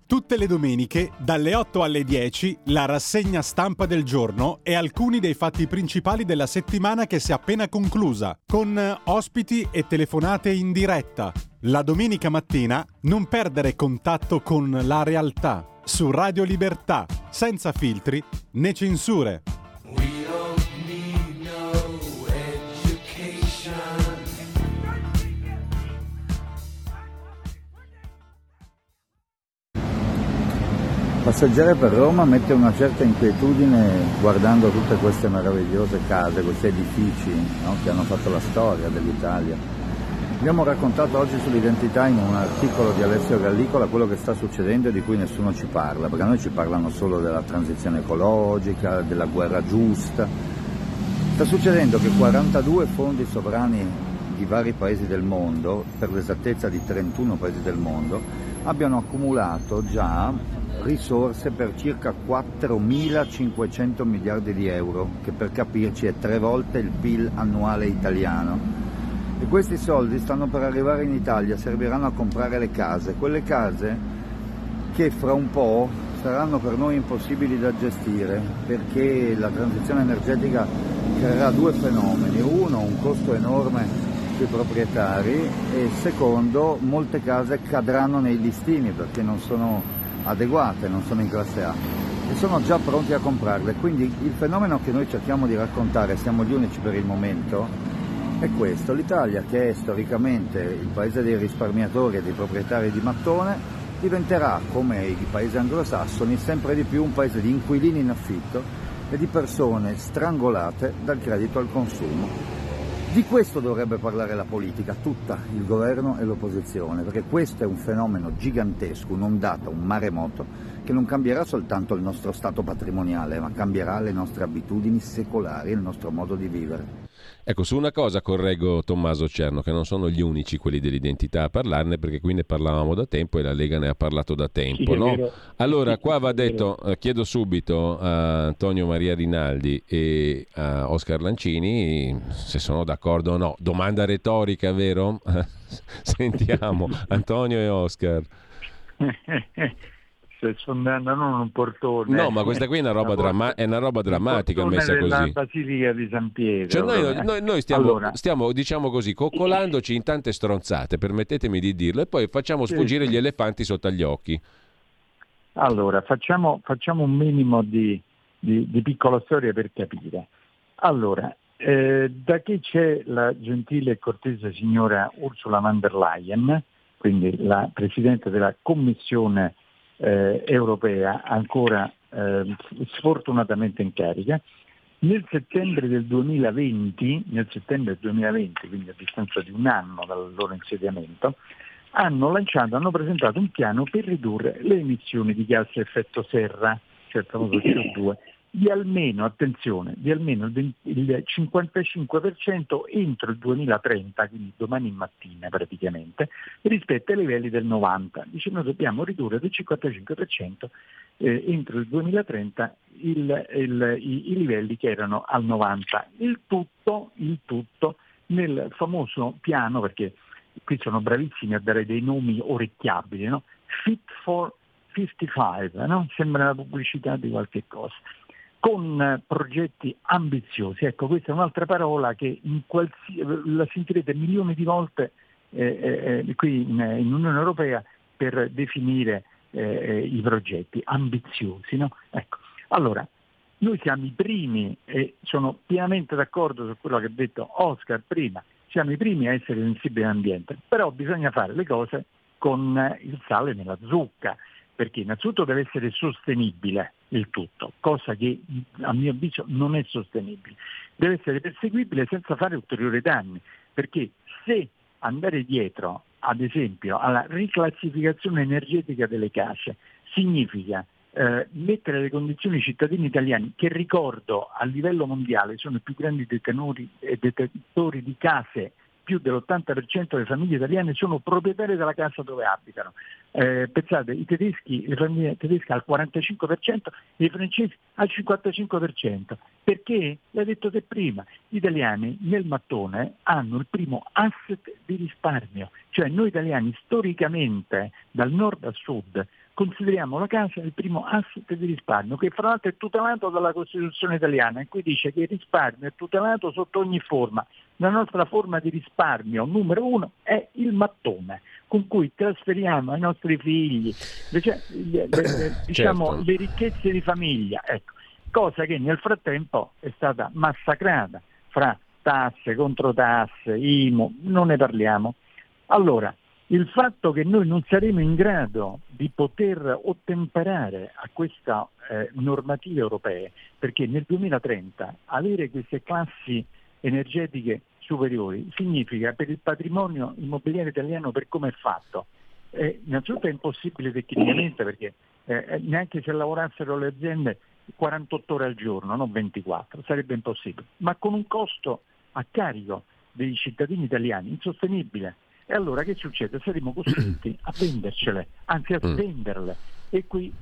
[0.06, 5.34] Tutte le domeniche, dalle 8 alle 10, la rassegna stampa del giorno e alcuni dei
[5.34, 11.34] fatti principali della settimana che si è appena conclusa, con ospiti e telefonate in diretta.
[11.62, 18.73] La domenica mattina non perdere contatto con la realtà su Radio Libertà, senza filtri né
[18.73, 19.41] censure.
[31.28, 37.32] Passeggiare per Roma mette una certa inquietudine guardando tutte queste meravigliose case, questi edifici
[37.66, 39.58] no, che hanno fatto la storia dell'Italia.
[40.40, 44.94] Abbiamo raccontato oggi sull'identità in un articolo di Alessio Gallicola quello che sta succedendo e
[44.94, 49.26] di cui nessuno ci parla, perché a noi ci parlano solo della transizione ecologica, della
[49.26, 50.26] guerra giusta.
[51.34, 53.86] Sta succedendo che 42 fondi sovrani
[54.38, 60.34] di vari paesi del mondo, per l'esattezza di 31 paesi del mondo, abbiano accumulato già
[60.82, 67.32] risorse per circa 4.500 miliardi di euro, che per capirci è tre volte il PIL
[67.34, 68.60] annuale italiano.
[69.40, 74.16] E questi soldi stanno per arrivare in Italia, serviranno a comprare le case, quelle case
[74.94, 75.88] che fra un po'
[76.22, 80.66] saranno per noi impossibili da gestire perché la transizione energetica
[81.20, 88.39] creerà due fenomeni, uno un costo enorme sui proprietari e secondo molte case cadranno nei
[88.39, 89.82] listini perché non sono
[90.23, 91.73] adeguate, non sono in classe A
[92.30, 93.73] e sono già pronti a comprarle.
[93.73, 97.67] Quindi il fenomeno che noi cerchiamo di raccontare, siamo gli unici per il momento,
[98.39, 98.93] è questo.
[98.93, 103.58] L'Italia, che è storicamente il paese dei risparmiatori e dei proprietari di mattone,
[104.00, 108.62] diventerà, come i paesi anglosassoni, sempre di più un paese di inquilini in affitto
[109.10, 112.67] e di persone strangolate dal credito al consumo.
[113.13, 117.78] Di questo dovrebbe parlare la politica, tutta, il governo e l'opposizione, perché questo è un
[117.78, 120.46] fenomeno gigantesco, un'ondata, un maremoto,
[120.84, 125.80] che non cambierà soltanto il nostro stato patrimoniale, ma cambierà le nostre abitudini secolari, il
[125.80, 127.07] nostro modo di vivere.
[127.50, 131.50] Ecco, su una cosa correggo Tommaso Cerno, che non sono gli unici quelli dell'identità a
[131.50, 134.92] parlarne, perché qui ne parlavamo da tempo e la Lega ne ha parlato da tempo.
[134.92, 135.32] Sì, no?
[135.56, 142.20] Allora, qua va detto, eh, chiedo subito a Antonio Maria Rinaldi e a Oscar Lancini
[142.32, 143.56] se sono d'accordo o no.
[143.60, 145.22] Domanda retorica, vero?
[146.04, 148.24] Sentiamo, Antonio e Oscar.
[150.39, 152.15] Se sono andando in un portone.
[152.15, 155.32] No, ma questa qui è una roba, dramma- è una roba drammatica messa della così.
[155.32, 156.69] Basilica di San Pietro.
[156.69, 157.23] Cioè noi, eh.
[157.23, 162.06] noi- noi stiamo, Allora, stiamo, diciamo così, coccolandoci in tante stronzate, permettetemi di dirlo, e
[162.08, 163.12] poi facciamo Sì, sfuggire sì.
[163.12, 164.39] gli elefanti sotto agli occhi.
[165.54, 168.00] Allora, facciamo, facciamo un minimo di,
[168.39, 170.28] di- di piccola storia per capire.
[170.82, 176.62] Allora, eh, da che c'è la gentile e cortese signora Ursula von der Leyen,
[176.97, 179.56] quindi la Presidente della Commissione
[179.98, 182.56] eh, europea, ancora eh,
[182.94, 184.40] sfortunatamente in carica,
[185.00, 190.34] nel settembre del 2020, nel settembre del 2020, quindi a distanza di un anno dal
[190.36, 191.36] loro insediamento,
[191.92, 196.80] hanno lanciato, hanno presentato un piano per ridurre le emissioni di gas a effetto serra,
[197.08, 198.16] cioè il famoso CO2,
[198.50, 205.50] di almeno, attenzione, di almeno il 20 il 55% entro il 2030, quindi domani mattina
[205.50, 206.30] praticamente,
[206.62, 208.26] rispetto ai livelli del 90.
[208.28, 210.70] Dice noi dobbiamo ridurre del 55%
[211.18, 216.08] eh, entro il 2030 il- il- i, i livelli che erano al 90.
[216.18, 220.14] Il tutto, il tutto nel famoso piano, perché
[220.64, 223.44] qui sono bravissimi a dare dei nomi orecchiabili, no?
[223.84, 224.54] Fit for
[224.94, 226.08] 55, no?
[226.16, 227.94] sembra la pubblicità di qualche cosa,
[228.68, 230.84] con progetti ambiziosi.
[230.84, 232.42] Ecco, questa è un'altra parola che
[233.46, 235.14] la sentirete milioni di volte
[235.52, 237.82] eh, eh, eh, qui in, in Unione Europea
[238.18, 241.78] per definire eh, eh, i progetti ambiziosi.
[241.78, 241.92] no?
[242.10, 242.40] Ecco.
[242.70, 243.08] Allora,
[243.60, 248.44] noi siamo i primi e sono pienamente d'accordo su quello che ha detto Oscar prima,
[248.68, 252.04] siamo i primi a essere sensibili all'ambiente, però bisogna fare le cose
[252.38, 254.36] con il sale nella zucca,
[254.78, 258.40] perché innanzitutto deve essere sostenibile il tutto, cosa che
[258.82, 260.56] a mio avviso non è sostenibile.
[260.96, 263.42] Deve essere perseguibile senza fare ulteriori danni,
[263.74, 264.12] perché
[264.46, 264.68] se
[265.00, 269.78] andare dietro, ad esempio, alla riclassificazione energetica delle case
[270.13, 275.82] significa eh, mettere le condizioni ai cittadini italiani, che ricordo a livello mondiale sono i
[275.82, 278.74] più grandi detenori detentori di case,
[279.08, 282.91] più dell'80% delle famiglie italiane sono proprietarie della casa dove abitano.
[283.32, 289.38] Eh, pensate, i tedeschi, le famiglie tedesche al 45% e i francesi al 55%.
[289.63, 290.17] Perché?
[290.32, 296.10] L'hai detto te prima, gli italiani nel mattone hanno il primo asset di risparmio, cioè
[296.10, 299.26] noi italiani storicamente dal nord al sud
[299.58, 304.17] consideriamo la casa il primo asset di risparmio, che fra l'altro è tutelato dalla Costituzione
[304.17, 307.43] italiana, in cui dice che il risparmio è tutelato sotto ogni forma.
[307.78, 313.36] La nostra forma di risparmio numero uno è il mattone, con cui trasferiamo ai nostri
[313.38, 313.91] figli
[314.39, 316.24] cioè, le- le- le- diciamo, Certo.
[316.24, 317.93] le ricchezze di famiglia, ecco.
[318.30, 325.15] cosa che nel frattempo è stata massacrata fra tasse, controtasse, IMU, non ne parliamo.
[325.67, 326.13] Allora,
[326.48, 331.52] il fatto che noi non saremo in grado di poter ottemperare a queste
[331.90, 336.46] eh, normative europee, perché nel 2030 avere queste classi
[336.80, 342.06] energetiche superiori significa per il patrimonio immobiliare italiano per come è fatto,
[342.52, 344.94] eh, innanzitutto è impossibile tecnicamente perché
[345.26, 347.40] eh, neanche se lavorassero le aziende
[347.76, 351.82] 48 ore al giorno, non 24, sarebbe impossibile, ma con un costo
[352.14, 355.16] a carico dei cittadini italiani insostenibile.
[355.50, 356.42] E allora che succede?
[356.44, 358.92] Saremo costretti a vendercele, anzi a Mm.
[358.94, 359.58] svenderle.
[359.90, 360.36] E qui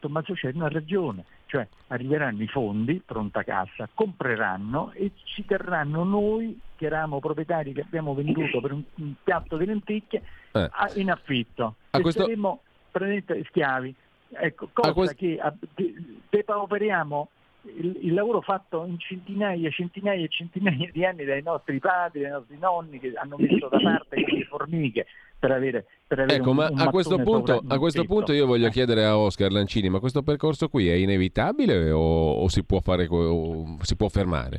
[0.00, 6.58] Tommaso Cerno ha ragione, cioè arriveranno i fondi, pronta cassa, compreranno e ci terranno noi
[6.74, 10.68] che eravamo proprietari che abbiamo venduto per un, un piatto di lenticchie Eh.
[10.72, 11.76] a- in affitto.
[11.90, 13.94] A e questo- saremo praticamente schiavi.
[14.30, 15.94] Ecco, cosa quest- che a- de-
[16.30, 17.28] depauperiamo
[17.76, 22.30] il, il lavoro fatto in centinaia, centinaia e centinaia di anni dai nostri padri, dai
[22.30, 25.06] nostri nonni che hanno messo da parte le formiche
[25.38, 28.46] per avere, per avere Ecco, un, ma un a questo, punto, a questo punto io
[28.46, 32.80] voglio chiedere a Oscar Lancini, ma questo percorso qui è inevitabile o, o si, può
[32.80, 34.58] fare, o si può fermare?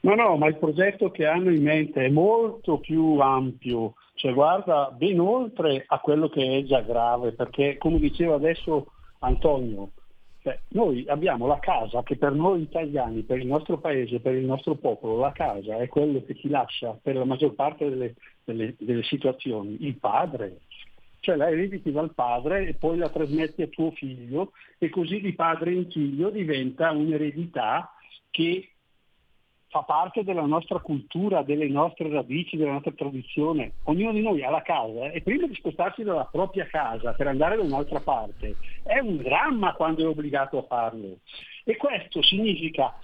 [0.00, 4.94] No, no, ma il progetto che hanno in mente è molto più ampio, cioè guarda
[4.96, 9.90] ben oltre a quello che è già grave, perché come diceva adesso Antonio,
[10.40, 14.44] Cioè, noi abbiamo la casa che per noi italiani, per il nostro paese, per il
[14.44, 18.14] nostro popolo, la casa è quello che ti lascia per la maggior parte delle,
[18.44, 20.60] delle, delle situazioni il padre.
[21.20, 25.34] Cioè la erediti dal padre e poi la trasmetti a tuo figlio e così di
[25.34, 27.92] padre in figlio diventa un'eredità
[28.30, 28.68] che
[29.68, 33.72] fa parte della nostra cultura, delle nostre radici, della nostra tradizione.
[33.84, 37.56] Ognuno di noi ha la casa e prima di spostarsi dalla propria casa per andare
[37.56, 41.18] da un'altra parte è un dramma quando è obbligato a farlo.
[41.64, 42.94] E questo significa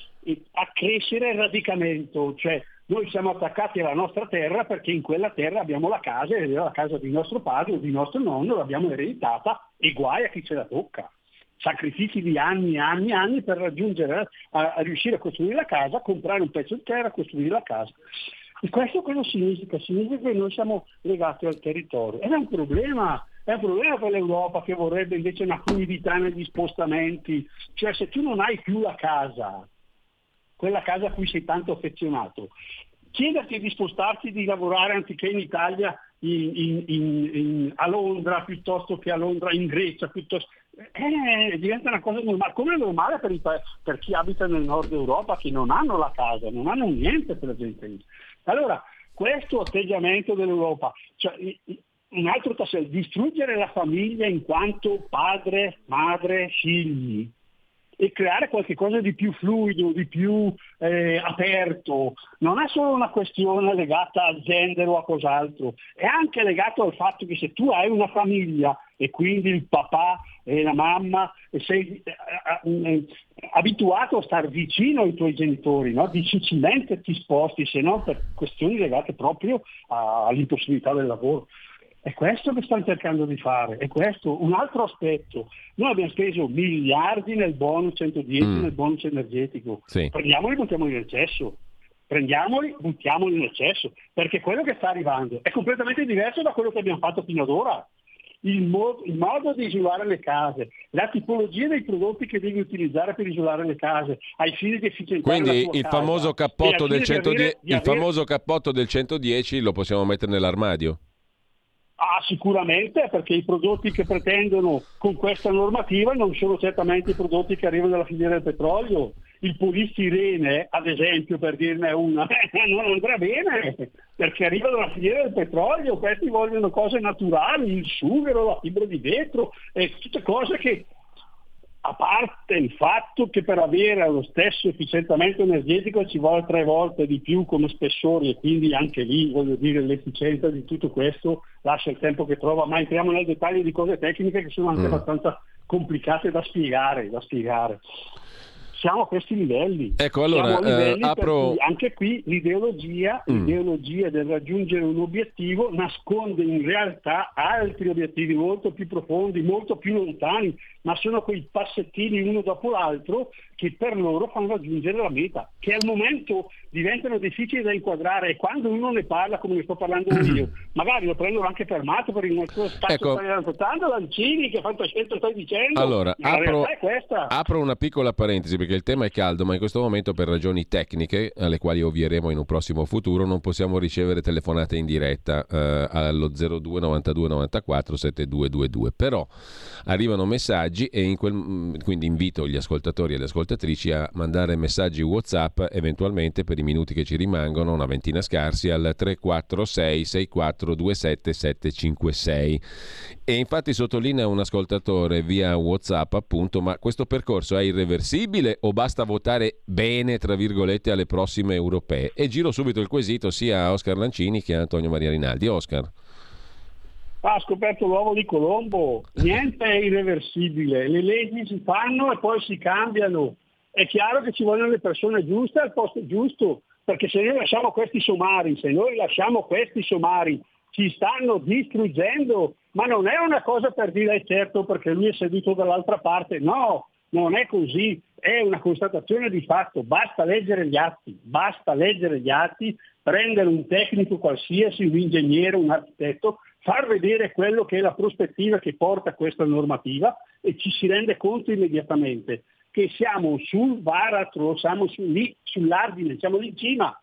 [0.53, 5.89] accrescere il radicamento, cioè noi siamo attaccati alla nostra terra perché in quella terra abbiamo
[5.89, 9.71] la casa ed è la casa di nostro padre o di nostro nonno, l'abbiamo ereditata
[9.77, 11.11] e guai a chi ce la tocca
[11.57, 15.65] sacrifici di anni e anni e anni per raggiungere, a, a, riuscire a costruire la
[15.65, 17.93] casa, comprare un pezzo di terra, costruire la casa.
[18.61, 19.79] E questo cosa significa?
[19.79, 22.21] Significa che noi siamo legati al territorio.
[22.21, 26.45] Ed è un problema, è un problema per l'Europa che vorrebbe invece una fluidità negli
[26.45, 27.47] spostamenti.
[27.75, 29.69] Cioè se tu non hai più la casa,
[30.57, 32.49] quella casa a cui sei tanto affezionato,
[33.11, 39.11] chiederti di spostarti, di lavorare anziché in Italia in, in, in, a Londra piuttosto che
[39.11, 40.49] a Londra in Grecia, piuttosto,
[40.93, 44.93] eh, diventa una cosa normale, come è normale per, i, per, chi abita nel nord
[44.93, 48.05] Europa che non hanno la casa, non hanno niente per lì.
[48.45, 51.35] Allora, questo atteggiamento dell'Europa, cioè,
[52.09, 57.31] un altro tassello, distruggere la famiglia in quanto padre, madre, figli,
[57.97, 62.15] e creare qualcosa di più fluido, di più eh, aperto.
[62.39, 66.95] Non è solo una questione legata al gender o a cos'altro, è anche legato al
[66.95, 71.59] fatto che se tu hai una famiglia e quindi il papà e la mamma e
[71.61, 72.13] sei eh,
[72.63, 73.07] eh, eh
[73.53, 76.09] abituato a stare vicino ai tuoi genitori, no?
[76.09, 81.47] difficilmente ti sposti se non per questioni legate proprio all'impossibilità del lavoro.
[82.01, 84.43] È questo che stanno cercando di fare, è questo.
[84.43, 88.61] Un altro aspetto, noi abbiamo speso miliardi nel bonus 110, mm.
[88.61, 90.11] nel bonus energetico, sì.
[90.11, 91.57] prendiamoli e buttiamoli nel cesso,
[92.07, 96.81] prendiamoli, buttiamoli nel cesso, perché quello che sta arrivando è completamente diverso da quello che
[96.81, 97.89] abbiamo fatto fino ad ora.
[98.47, 103.15] Il, mo- il, modo di isolare le case, la tipologia dei prodotti che devi utilizzare
[103.15, 107.59] per isolare le case, ai fini di efficientare Quindi il, famoso cappotto, del 110, avere,
[107.63, 107.99] il avere...
[107.99, 110.99] famoso cappotto del 110 lo possiamo mettere nell'armadio?
[111.97, 117.57] Ah, sicuramente, perché i prodotti che pretendono con questa normativa non sono certamente i prodotti
[117.57, 119.15] che arrivano dalla filiera del petrolio.
[119.45, 122.27] Il polistirene, ad esempio, per dirne una,
[122.67, 128.47] non andrà bene, perché arriva dalla filiera del petrolio, questi vogliono cose naturali, il sughero,
[128.47, 130.87] la fibra di vetro, e tutte cose che
[131.87, 137.07] a parte il fatto che per avere lo stesso efficientamento energetico ci vuole tre volte
[137.07, 141.91] di più come spessori e quindi anche lì voglio dire l'efficienza di tutto questo lascia
[141.91, 144.93] il tempo che trova, ma entriamo nel dettaglio di cose tecniche che sono anche mm.
[144.93, 147.81] abbastanza complicate da spiegare, da spiegare
[148.85, 149.95] siamo a questi livelli.
[149.97, 151.55] Ecco, allora, livelli eh, apro...
[151.57, 153.47] anche qui l'ideologia, mm.
[153.47, 159.95] l'ideologia del raggiungere un obiettivo nasconde in realtà altri obiettivi molto più profondi, molto più
[159.95, 165.51] lontani, ma sono quei passettini uno dopo l'altro che per loro fanno raggiungere la meta,
[165.59, 169.77] che al momento diventano difficili da inquadrare e quando uno ne parla come ne sto
[169.77, 173.21] parlando io, magari lo prendono anche fermato per il nostro spazio ecco.
[173.21, 175.81] raccontando, Lancini, che fantascienza stai dicendo?
[175.81, 176.65] Allora, apro,
[177.29, 180.67] apro una piccola parentesi perché il tema è caldo, ma in questo momento per ragioni
[180.67, 185.87] tecniche, alle quali ovvieremo in un prossimo futuro, non possiamo ricevere telefonate in diretta eh,
[185.91, 189.25] allo 02 92 94 7222, però
[189.85, 193.44] arrivano messaggi e in quel, mm, quindi invito gli ascoltatori e le ascoltatrici
[193.93, 198.95] a mandare messaggi WhatsApp eventualmente per i minuti che ci rimangono, una ventina scarsi, al
[198.97, 202.63] 346 6427 756.
[203.25, 209.05] E infatti sottolinea un ascoltatore via WhatsApp appunto, ma questo percorso è irreversibile o basta
[209.05, 212.13] votare bene, tra virgolette, alle prossime europee?
[212.15, 215.47] E giro subito il quesito sia a Oscar Lancini che a Antonio Maria Rinaldi.
[215.47, 215.91] Oscar
[217.33, 222.59] ha scoperto l'uovo di Colombo, niente è irreversibile, le leggi si fanno e poi si
[222.59, 223.37] cambiano.
[223.71, 227.73] È chiaro che ci vogliono le persone giuste al posto giusto, perché se noi lasciamo
[227.73, 233.71] questi somari, se noi lasciamo questi somari, ci stanno distruggendo, ma non è una cosa
[233.71, 238.41] per dire è certo perché lui è seduto dall'altra parte, no, non è così, è
[238.41, 244.19] una constatazione di fatto, basta leggere gli atti, basta leggere gli atti, prendere un tecnico
[244.19, 249.45] qualsiasi, un ingegnere, un architetto, far vedere quello che è la prospettiva che porta questa
[249.45, 256.17] normativa e ci si rende conto immediatamente che siamo sul baratro, siamo su, lì sull'ardine,
[256.19, 257.01] siamo lì in cima,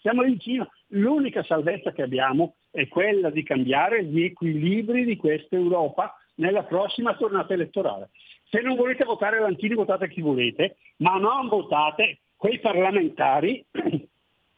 [0.00, 0.68] siamo lì in cima.
[0.88, 7.14] L'unica salvezza che abbiamo è quella di cambiare gli equilibri di questa Europa nella prossima
[7.14, 8.08] tornata elettorale.
[8.48, 13.64] Se non volete votare Lantini votate chi volete, ma non votate quei parlamentari.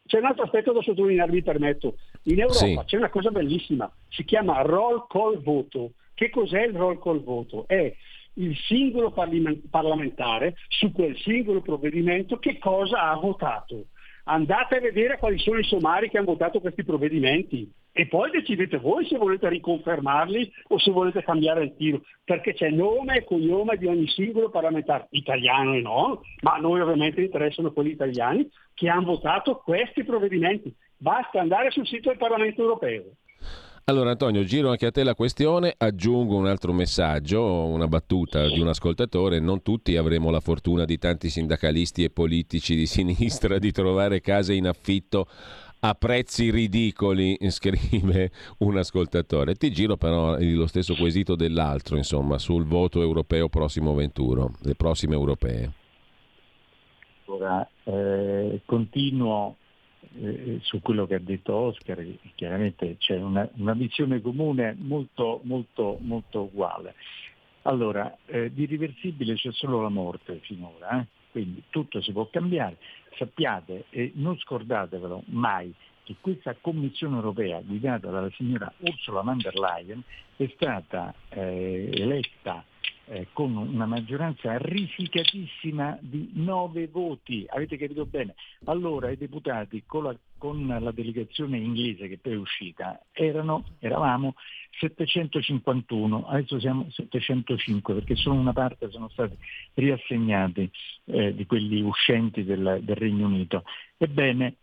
[0.06, 1.96] C'è un altro aspetto da sottolineare, vi permetto.
[2.24, 2.80] In Europa sì.
[2.84, 5.92] c'è una cosa bellissima, si chiama roll call voto.
[6.14, 7.66] Che cos'è il roll call voto?
[7.66, 7.94] È
[8.34, 13.86] il singolo parlamentare su quel singolo provvedimento che cosa ha votato.
[14.24, 18.76] Andate a vedere quali sono i somari che hanno votato questi provvedimenti e poi decidete
[18.76, 23.78] voi se volete riconfermarli o se volete cambiare il tiro, perché c'è nome e cognome
[23.78, 28.90] di ogni singolo parlamentare, italiano e no, ma a noi ovviamente interessano quelli italiani che
[28.90, 30.74] hanno votato questi provvedimenti.
[30.98, 33.04] Basta andare sul sito del Parlamento europeo.
[33.88, 38.60] Allora Antonio, giro anche a te la questione, aggiungo un altro messaggio, una battuta di
[38.60, 43.70] un ascoltatore, non tutti avremo la fortuna di tanti sindacalisti e politici di sinistra di
[43.70, 45.28] trovare case in affitto
[45.88, 49.54] a prezzi ridicoli, scrive un ascoltatore.
[49.54, 55.14] Ti giro però lo stesso quesito dell'altro, insomma, sul voto europeo prossimo 21, le prossime
[55.14, 55.72] europee.
[57.26, 59.56] Ora, eh, continuo
[60.20, 65.98] eh, su quello che ha detto Oscar, chiaramente c'è una, una visione comune molto, molto,
[66.00, 66.94] molto uguale.
[67.62, 71.06] Allora, eh, di riversibile c'è solo la morte finora, eh?
[71.36, 72.78] Quindi tutto si può cambiare.
[73.18, 75.70] Sappiate e non scordatevelo mai
[76.02, 80.02] che questa Commissione europea guidata dalla signora Ursula von der Leyen
[80.36, 82.64] è stata eh, eletta
[83.04, 87.44] eh, con una maggioranza risicatissima di nove voti.
[87.50, 88.34] Avete capito bene?
[88.64, 94.34] Allora i deputati con la, con la delegazione inglese che poi è uscita erano, eravamo
[94.78, 99.36] 751, adesso siamo 705 perché solo una parte sono stati
[99.74, 100.70] riassegnati
[101.06, 103.64] eh, di quelli uscenti del, del Regno Unito.
[103.96, 104.56] Ebbene,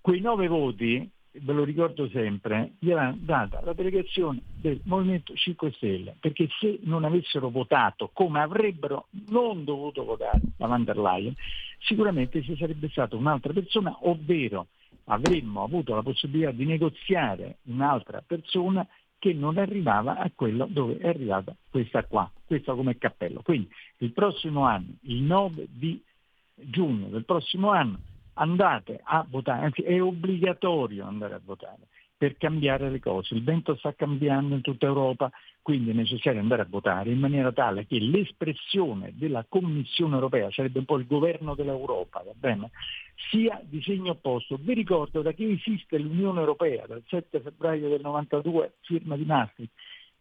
[0.00, 6.16] quei nove voti ve lo ricordo sempre, gliel'ha data la delegazione del Movimento 5 Stelle,
[6.18, 11.34] perché se non avessero votato come avrebbero non dovuto votare la van der Leyen,
[11.78, 14.68] sicuramente ci sarebbe stata un'altra persona, ovvero
[15.10, 18.86] avremmo avuto la possibilità di negoziare un'altra persona
[19.18, 23.42] che non arrivava a quello dove è arrivata questa qua, questa come cappello.
[23.42, 26.02] Quindi il prossimo anno, il 9 di
[26.54, 27.98] giugno del prossimo anno,
[28.34, 31.88] andate a votare, anzi è obbligatorio andare a votare
[32.20, 33.34] per cambiare le cose.
[33.34, 35.30] Il vento sta cambiando in tutta Europa,
[35.62, 40.80] quindi è necessario andare a votare in maniera tale che l'espressione della Commissione europea, sarebbe
[40.80, 42.22] un po' il governo dell'Europa,
[43.30, 44.58] sia di segno opposto.
[44.60, 49.72] Vi ricordo da che esiste l'Unione Europea, dal 7 febbraio del 92, firma di Maastricht,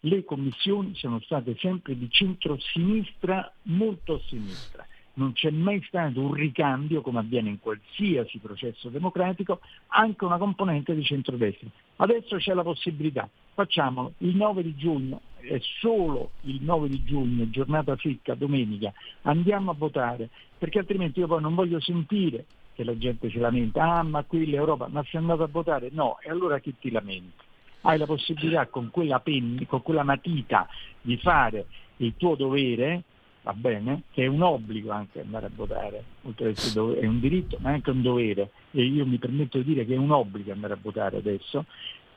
[0.04, 4.88] le commissioni sono state sempre di centro-sinistra, molto a sinistra
[5.20, 10.96] non c'è mai stato un ricambio, come avviene in qualsiasi processo democratico, anche una componente
[10.96, 11.68] di centrodestra.
[11.98, 17.50] Adesso c'è la possibilità, facciamolo il 9 di giugno, è solo il 9 di giugno,
[17.50, 18.94] giornata secca, domenica,
[19.24, 23.84] andiamo a votare, perché altrimenti io poi non voglio sentire che la gente si lamenta,
[23.84, 25.90] ah ma qui l'Europa, ma sei andato a votare?
[25.92, 27.44] No, e allora chi ti lamenta?
[27.82, 30.66] Hai la possibilità con quella penna, con quella matita
[31.02, 31.66] di fare
[31.98, 33.04] il tuo dovere,
[33.42, 37.58] va bene, che è un obbligo anche andare a votare, oltre che è un diritto,
[37.62, 40.52] ma è anche un dovere, e io mi permetto di dire che è un obbligo
[40.52, 41.66] andare a votare adesso,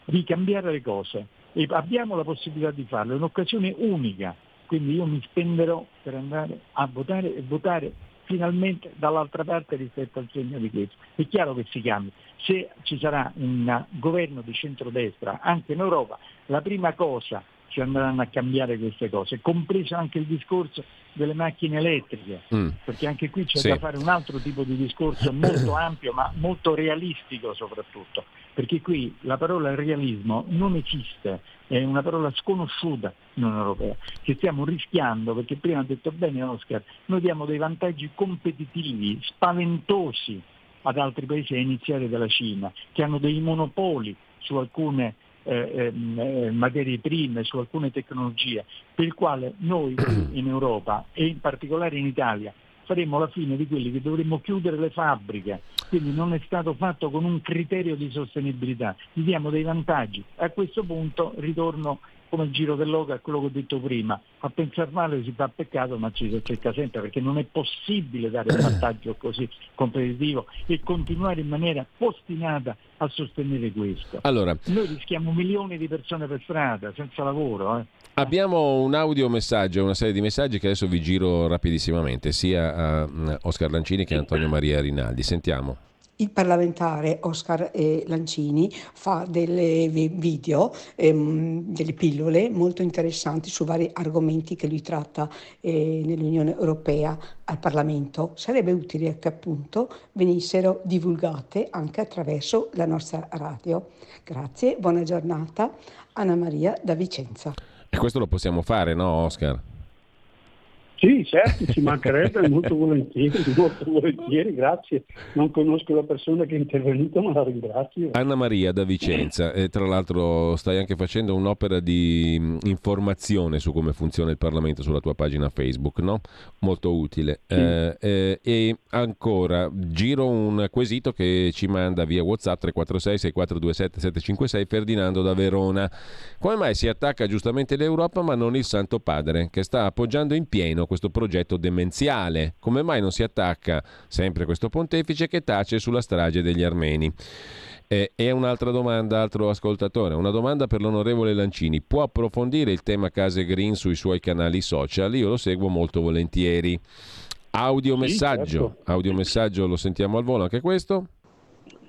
[0.05, 1.27] di cambiare le cose.
[1.53, 4.35] E abbiamo la possibilità di farlo, è un'occasione unica,
[4.67, 7.93] quindi io mi spenderò per andare a votare e votare
[8.25, 10.95] finalmente dall'altra parte rispetto al segno di questo.
[11.15, 12.13] È chiaro che si cambia.
[12.39, 17.43] Se ci sarà un governo di centrodestra anche in Europa, la prima cosa
[17.73, 22.69] ci andranno a cambiare queste cose, compreso anche il discorso delle macchine elettriche, mm.
[22.85, 23.69] perché anche qui c'è sì.
[23.69, 29.17] da fare un altro tipo di discorso molto ampio ma molto realistico soprattutto, perché qui
[29.21, 35.35] la parola realismo non esiste, è una parola sconosciuta in Unione Europea, che stiamo rischiando,
[35.35, 40.43] perché prima ha detto bene Oscar, noi diamo dei vantaggi competitivi spaventosi
[40.83, 45.15] ad altri paesi, a iniziare dalla Cina, che hanno dei monopoli su alcune
[45.45, 48.65] eh, ehm, eh, materie prime, su alcune tecnologie,
[48.95, 49.95] per il quale noi
[50.33, 52.53] in Europa e in particolare in Italia
[52.85, 57.11] faremo la fine di quelli che dovremmo chiudere le fabbriche, quindi non è stato fatto
[57.11, 60.23] con un criterio di sostenibilità, gli diamo dei vantaggi.
[60.37, 62.01] A questo punto ritorno
[62.33, 65.51] come il giro dell'oca a quello che ho detto prima, a pensare male si fa
[65.55, 70.47] peccato ma ci si azzecca sempre perché non è possibile dare un vantaggio così competitivo
[70.65, 74.21] e continuare in maniera ostinata a sostenere questo.
[74.23, 77.81] Allora, Noi rischiamo milioni di persone per strada senza lavoro.
[77.81, 77.85] Eh.
[78.15, 83.39] Abbiamo un audio messaggio, una serie di messaggi che adesso vi giro rapidissimamente, sia a
[83.43, 85.23] Oscar Lancini che a Antonio Maria Rinaldi.
[85.23, 85.92] Sentiamo.
[86.23, 93.91] Il parlamentare Oscar eh, Lancini fa delle video, ehm, delle pillole molto interessanti su vari
[93.93, 95.29] argomenti che lui tratta
[95.61, 98.33] eh, nell'Unione Europea al Parlamento.
[98.35, 103.89] Sarebbe utile che appunto venissero divulgate anche attraverso la nostra radio.
[104.25, 105.71] Grazie, buona giornata.
[106.15, 107.53] Anna Maria da Vicenza.
[107.89, 109.72] E questo lo possiamo fare, no Oscar?
[111.03, 115.03] Sì, certo, ci mancherebbe molto volentieri, molto volentieri, grazie.
[115.33, 118.11] Non conosco la persona che è intervenuta, ma la ringrazio.
[118.13, 123.73] Anna Maria da Vicenza, e tra l'altro stai anche facendo un'opera di mm, informazione su
[123.73, 126.21] come funziona il Parlamento sulla tua pagina Facebook, no?
[126.61, 127.41] Molto utile.
[127.49, 127.55] Sì.
[127.57, 134.67] Eh, eh, e ancora, giro un quesito che ci manda via WhatsApp 346 6427 756
[134.67, 135.91] Ferdinando da Verona.
[136.39, 140.47] Come mai si attacca giustamente l'Europa ma non il Santo Padre, che sta appoggiando in
[140.47, 142.55] pieno questo progetto demenziale.
[142.59, 147.11] Come mai non si attacca sempre questo pontefice che tace sulla strage degli armeni?
[147.89, 151.83] E un'altra domanda, altro ascoltatore, una domanda per l'onorevole Lancini.
[151.83, 155.15] Può approfondire il tema case green sui suoi canali social?
[155.15, 156.79] Io lo seguo molto volentieri.
[157.51, 158.93] Audio messaggio, sì, certo.
[158.93, 161.07] audio messaggio lo sentiamo al volo anche questo?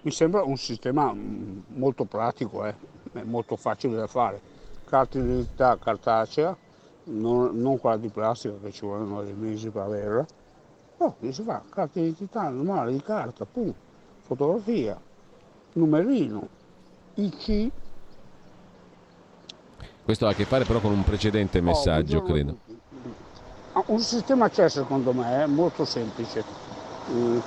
[0.01, 2.75] Mi sembra un sistema mm, molto pratico, eh?
[3.23, 4.41] molto facile da fare.
[4.83, 6.55] Carta d'identità cartacea,
[7.05, 10.25] non, non quella di plastica che ci vogliono dei mesi per averla,
[10.97, 13.73] no, si fa carta di identità normale di carta, pum,
[14.21, 14.99] fotografia,
[15.73, 16.47] numerino,
[17.15, 17.71] IC.
[20.03, 22.57] Questo ha a che fare però con un precedente messaggio, oh, credo.
[23.85, 26.43] Un sistema c'è secondo me, è molto semplice.
[27.09, 27.39] Mm.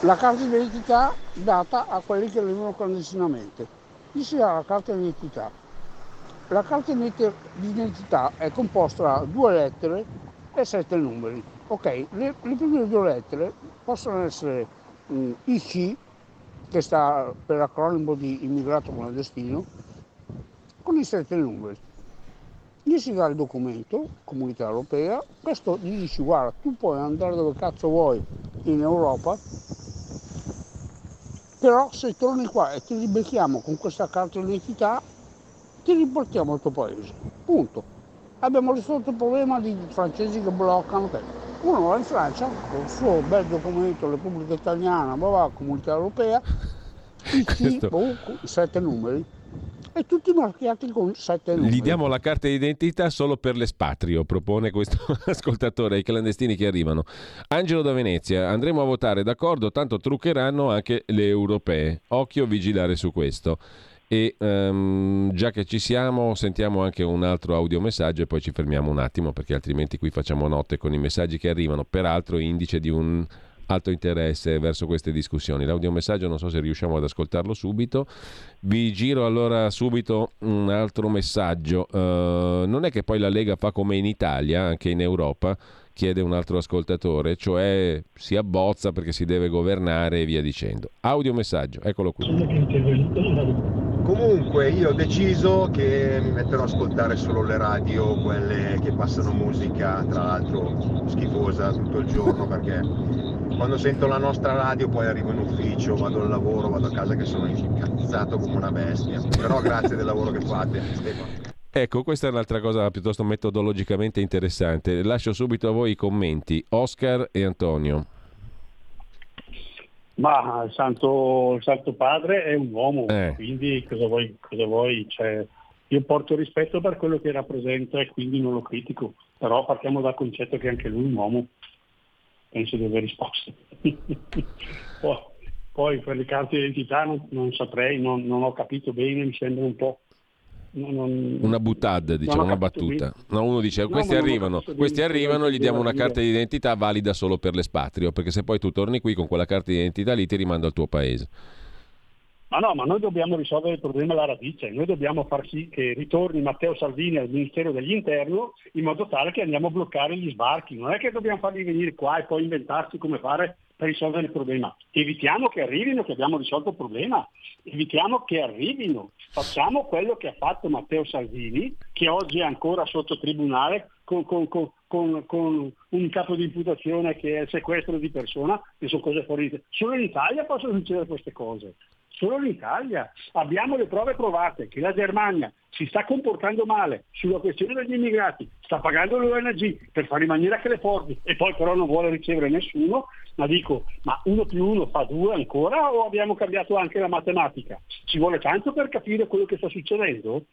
[0.00, 3.66] La carta di identità data a quelli che vivono clandestinamente.
[4.12, 5.50] Gli si dà la carta di identità
[6.48, 7.12] la carta di
[7.68, 10.04] identità è composta da due lettere
[10.54, 11.42] e sette numeri.
[11.68, 12.06] Ok, le,
[12.40, 14.66] le prime due lettere possono essere
[15.06, 15.96] mh, mm, IC,
[16.68, 19.64] che sta per l'acronimo di immigrato clandestino,
[20.82, 21.76] con i sette numeri.
[22.84, 27.56] Gli si dà il documento, Comunità Europea, questo gli dice guarda, tu puoi andare dove
[27.56, 28.22] cazzo vuoi
[28.62, 29.36] in Europa,
[31.58, 34.60] però se torni qua e ti ribecchiamo con questa carta di
[35.86, 37.12] ti riportiamo al tuo paese.
[37.44, 37.94] Punto.
[38.40, 41.08] Abbiamo risolto il problema di francesi che bloccano.
[41.62, 46.42] Uno va in Francia con il suo bel documento Repubblica Italiana, va Comunità Europea,
[47.22, 49.24] PC, boh, sette numeri
[49.92, 51.74] e tutti marchiati con sette numeri.
[51.74, 57.04] Gli diamo la carta d'identità solo per l'espatrio, propone questo ascoltatore ai clandestini che arrivano.
[57.48, 62.02] Angelo da Venezia, andremo a votare d'accordo, tanto truccheranno anche le europee.
[62.08, 63.58] Occhio vigilare su questo.
[64.08, 68.88] E um, già che ci siamo, sentiamo anche un altro audiomessaggio e poi ci fermiamo
[68.88, 72.88] un attimo perché altrimenti qui facciamo notte con i messaggi che arrivano, peraltro indice di
[72.88, 73.26] un
[73.66, 75.64] alto interesse verso queste discussioni.
[75.64, 78.06] L'audiomessaggio non so se riusciamo ad ascoltarlo subito.
[78.60, 81.86] Vi giro allora subito un altro messaggio.
[81.90, 85.56] Uh, non è che poi la Lega fa come in Italia, anche in Europa,
[85.92, 90.90] chiede un altro ascoltatore, cioè si abbozza perché si deve governare e via dicendo.
[91.00, 92.26] Audiomessaggio, eccolo qui.
[94.06, 99.32] Comunque io ho deciso che mi metterò ad ascoltare solo le radio, quelle che passano
[99.32, 102.80] musica, tra l'altro schifosa tutto il giorno perché
[103.56, 107.16] quando sento la nostra radio poi arrivo in ufficio, vado al lavoro, vado a casa
[107.16, 109.20] che sono incazzato come una bestia.
[109.36, 111.54] Però grazie del lavoro che fate, Stefano.
[111.68, 115.02] Ecco, questa è un'altra cosa piuttosto metodologicamente interessante.
[115.02, 116.64] Lascio subito a voi i commenti.
[116.68, 118.06] Oscar e Antonio.
[120.16, 123.32] Ma il Santo, il Santo Padre è un uomo, eh.
[123.34, 124.36] quindi cosa vuoi?
[124.40, 125.04] Cosa vuoi?
[125.08, 125.46] Cioè,
[125.88, 130.14] io porto rispetto per quello che rappresenta e quindi non lo critico, però partiamo dal
[130.14, 131.46] concetto che anche lui è un uomo,
[132.48, 133.52] penso di aver risposto.
[135.00, 135.18] poi,
[135.72, 139.64] poi, per le carte d'identità non, non saprei, non, non ho capito bene, mi sembra
[139.64, 140.00] un po'
[140.76, 143.12] non, una buttata, diciamo, una battuta.
[143.30, 147.12] No, uno dice no, questi arrivano, questi arrivano, gli diamo una carta di identità valida
[147.12, 150.26] solo per l'espatrio, perché se poi tu torni qui con quella carta di identità lì
[150.26, 151.28] ti rimando al tuo paese.
[152.48, 155.94] Ma no, ma noi dobbiamo risolvere il problema alla radice, noi dobbiamo far sì che
[155.96, 160.76] ritorni Matteo Salvini al Ministero dell'Interno in modo tale che andiamo a bloccare gli sbarchi,
[160.76, 164.32] non è che dobbiamo farli venire qua e poi inventarsi come fare per risolvere il
[164.32, 164.74] problema.
[164.90, 167.28] Evitiamo che arrivino, che abbiamo risolto il problema,
[167.62, 173.18] evitiamo che arrivino, facciamo quello che ha fatto Matteo Salvini, che oggi è ancora sotto
[173.18, 178.60] tribunale con, con, con, con un capo di imputazione che è il sequestro di persona,
[178.78, 179.62] che sono cose fuori.
[179.68, 181.74] Solo in Italia possono succedere queste cose.
[182.16, 183.10] Solo l'Italia.
[183.32, 188.48] Abbiamo le prove provate che la Germania si sta comportando male sulla questione degli immigrati,
[188.60, 192.08] sta pagando l'ONG per fare in maniera che le porti e poi però non vuole
[192.08, 193.06] ricevere nessuno,
[193.36, 197.78] ma dico, ma uno più uno fa due ancora o abbiamo cambiato anche la matematica?
[198.04, 200.44] Ci vuole tanto per capire quello che sta succedendo?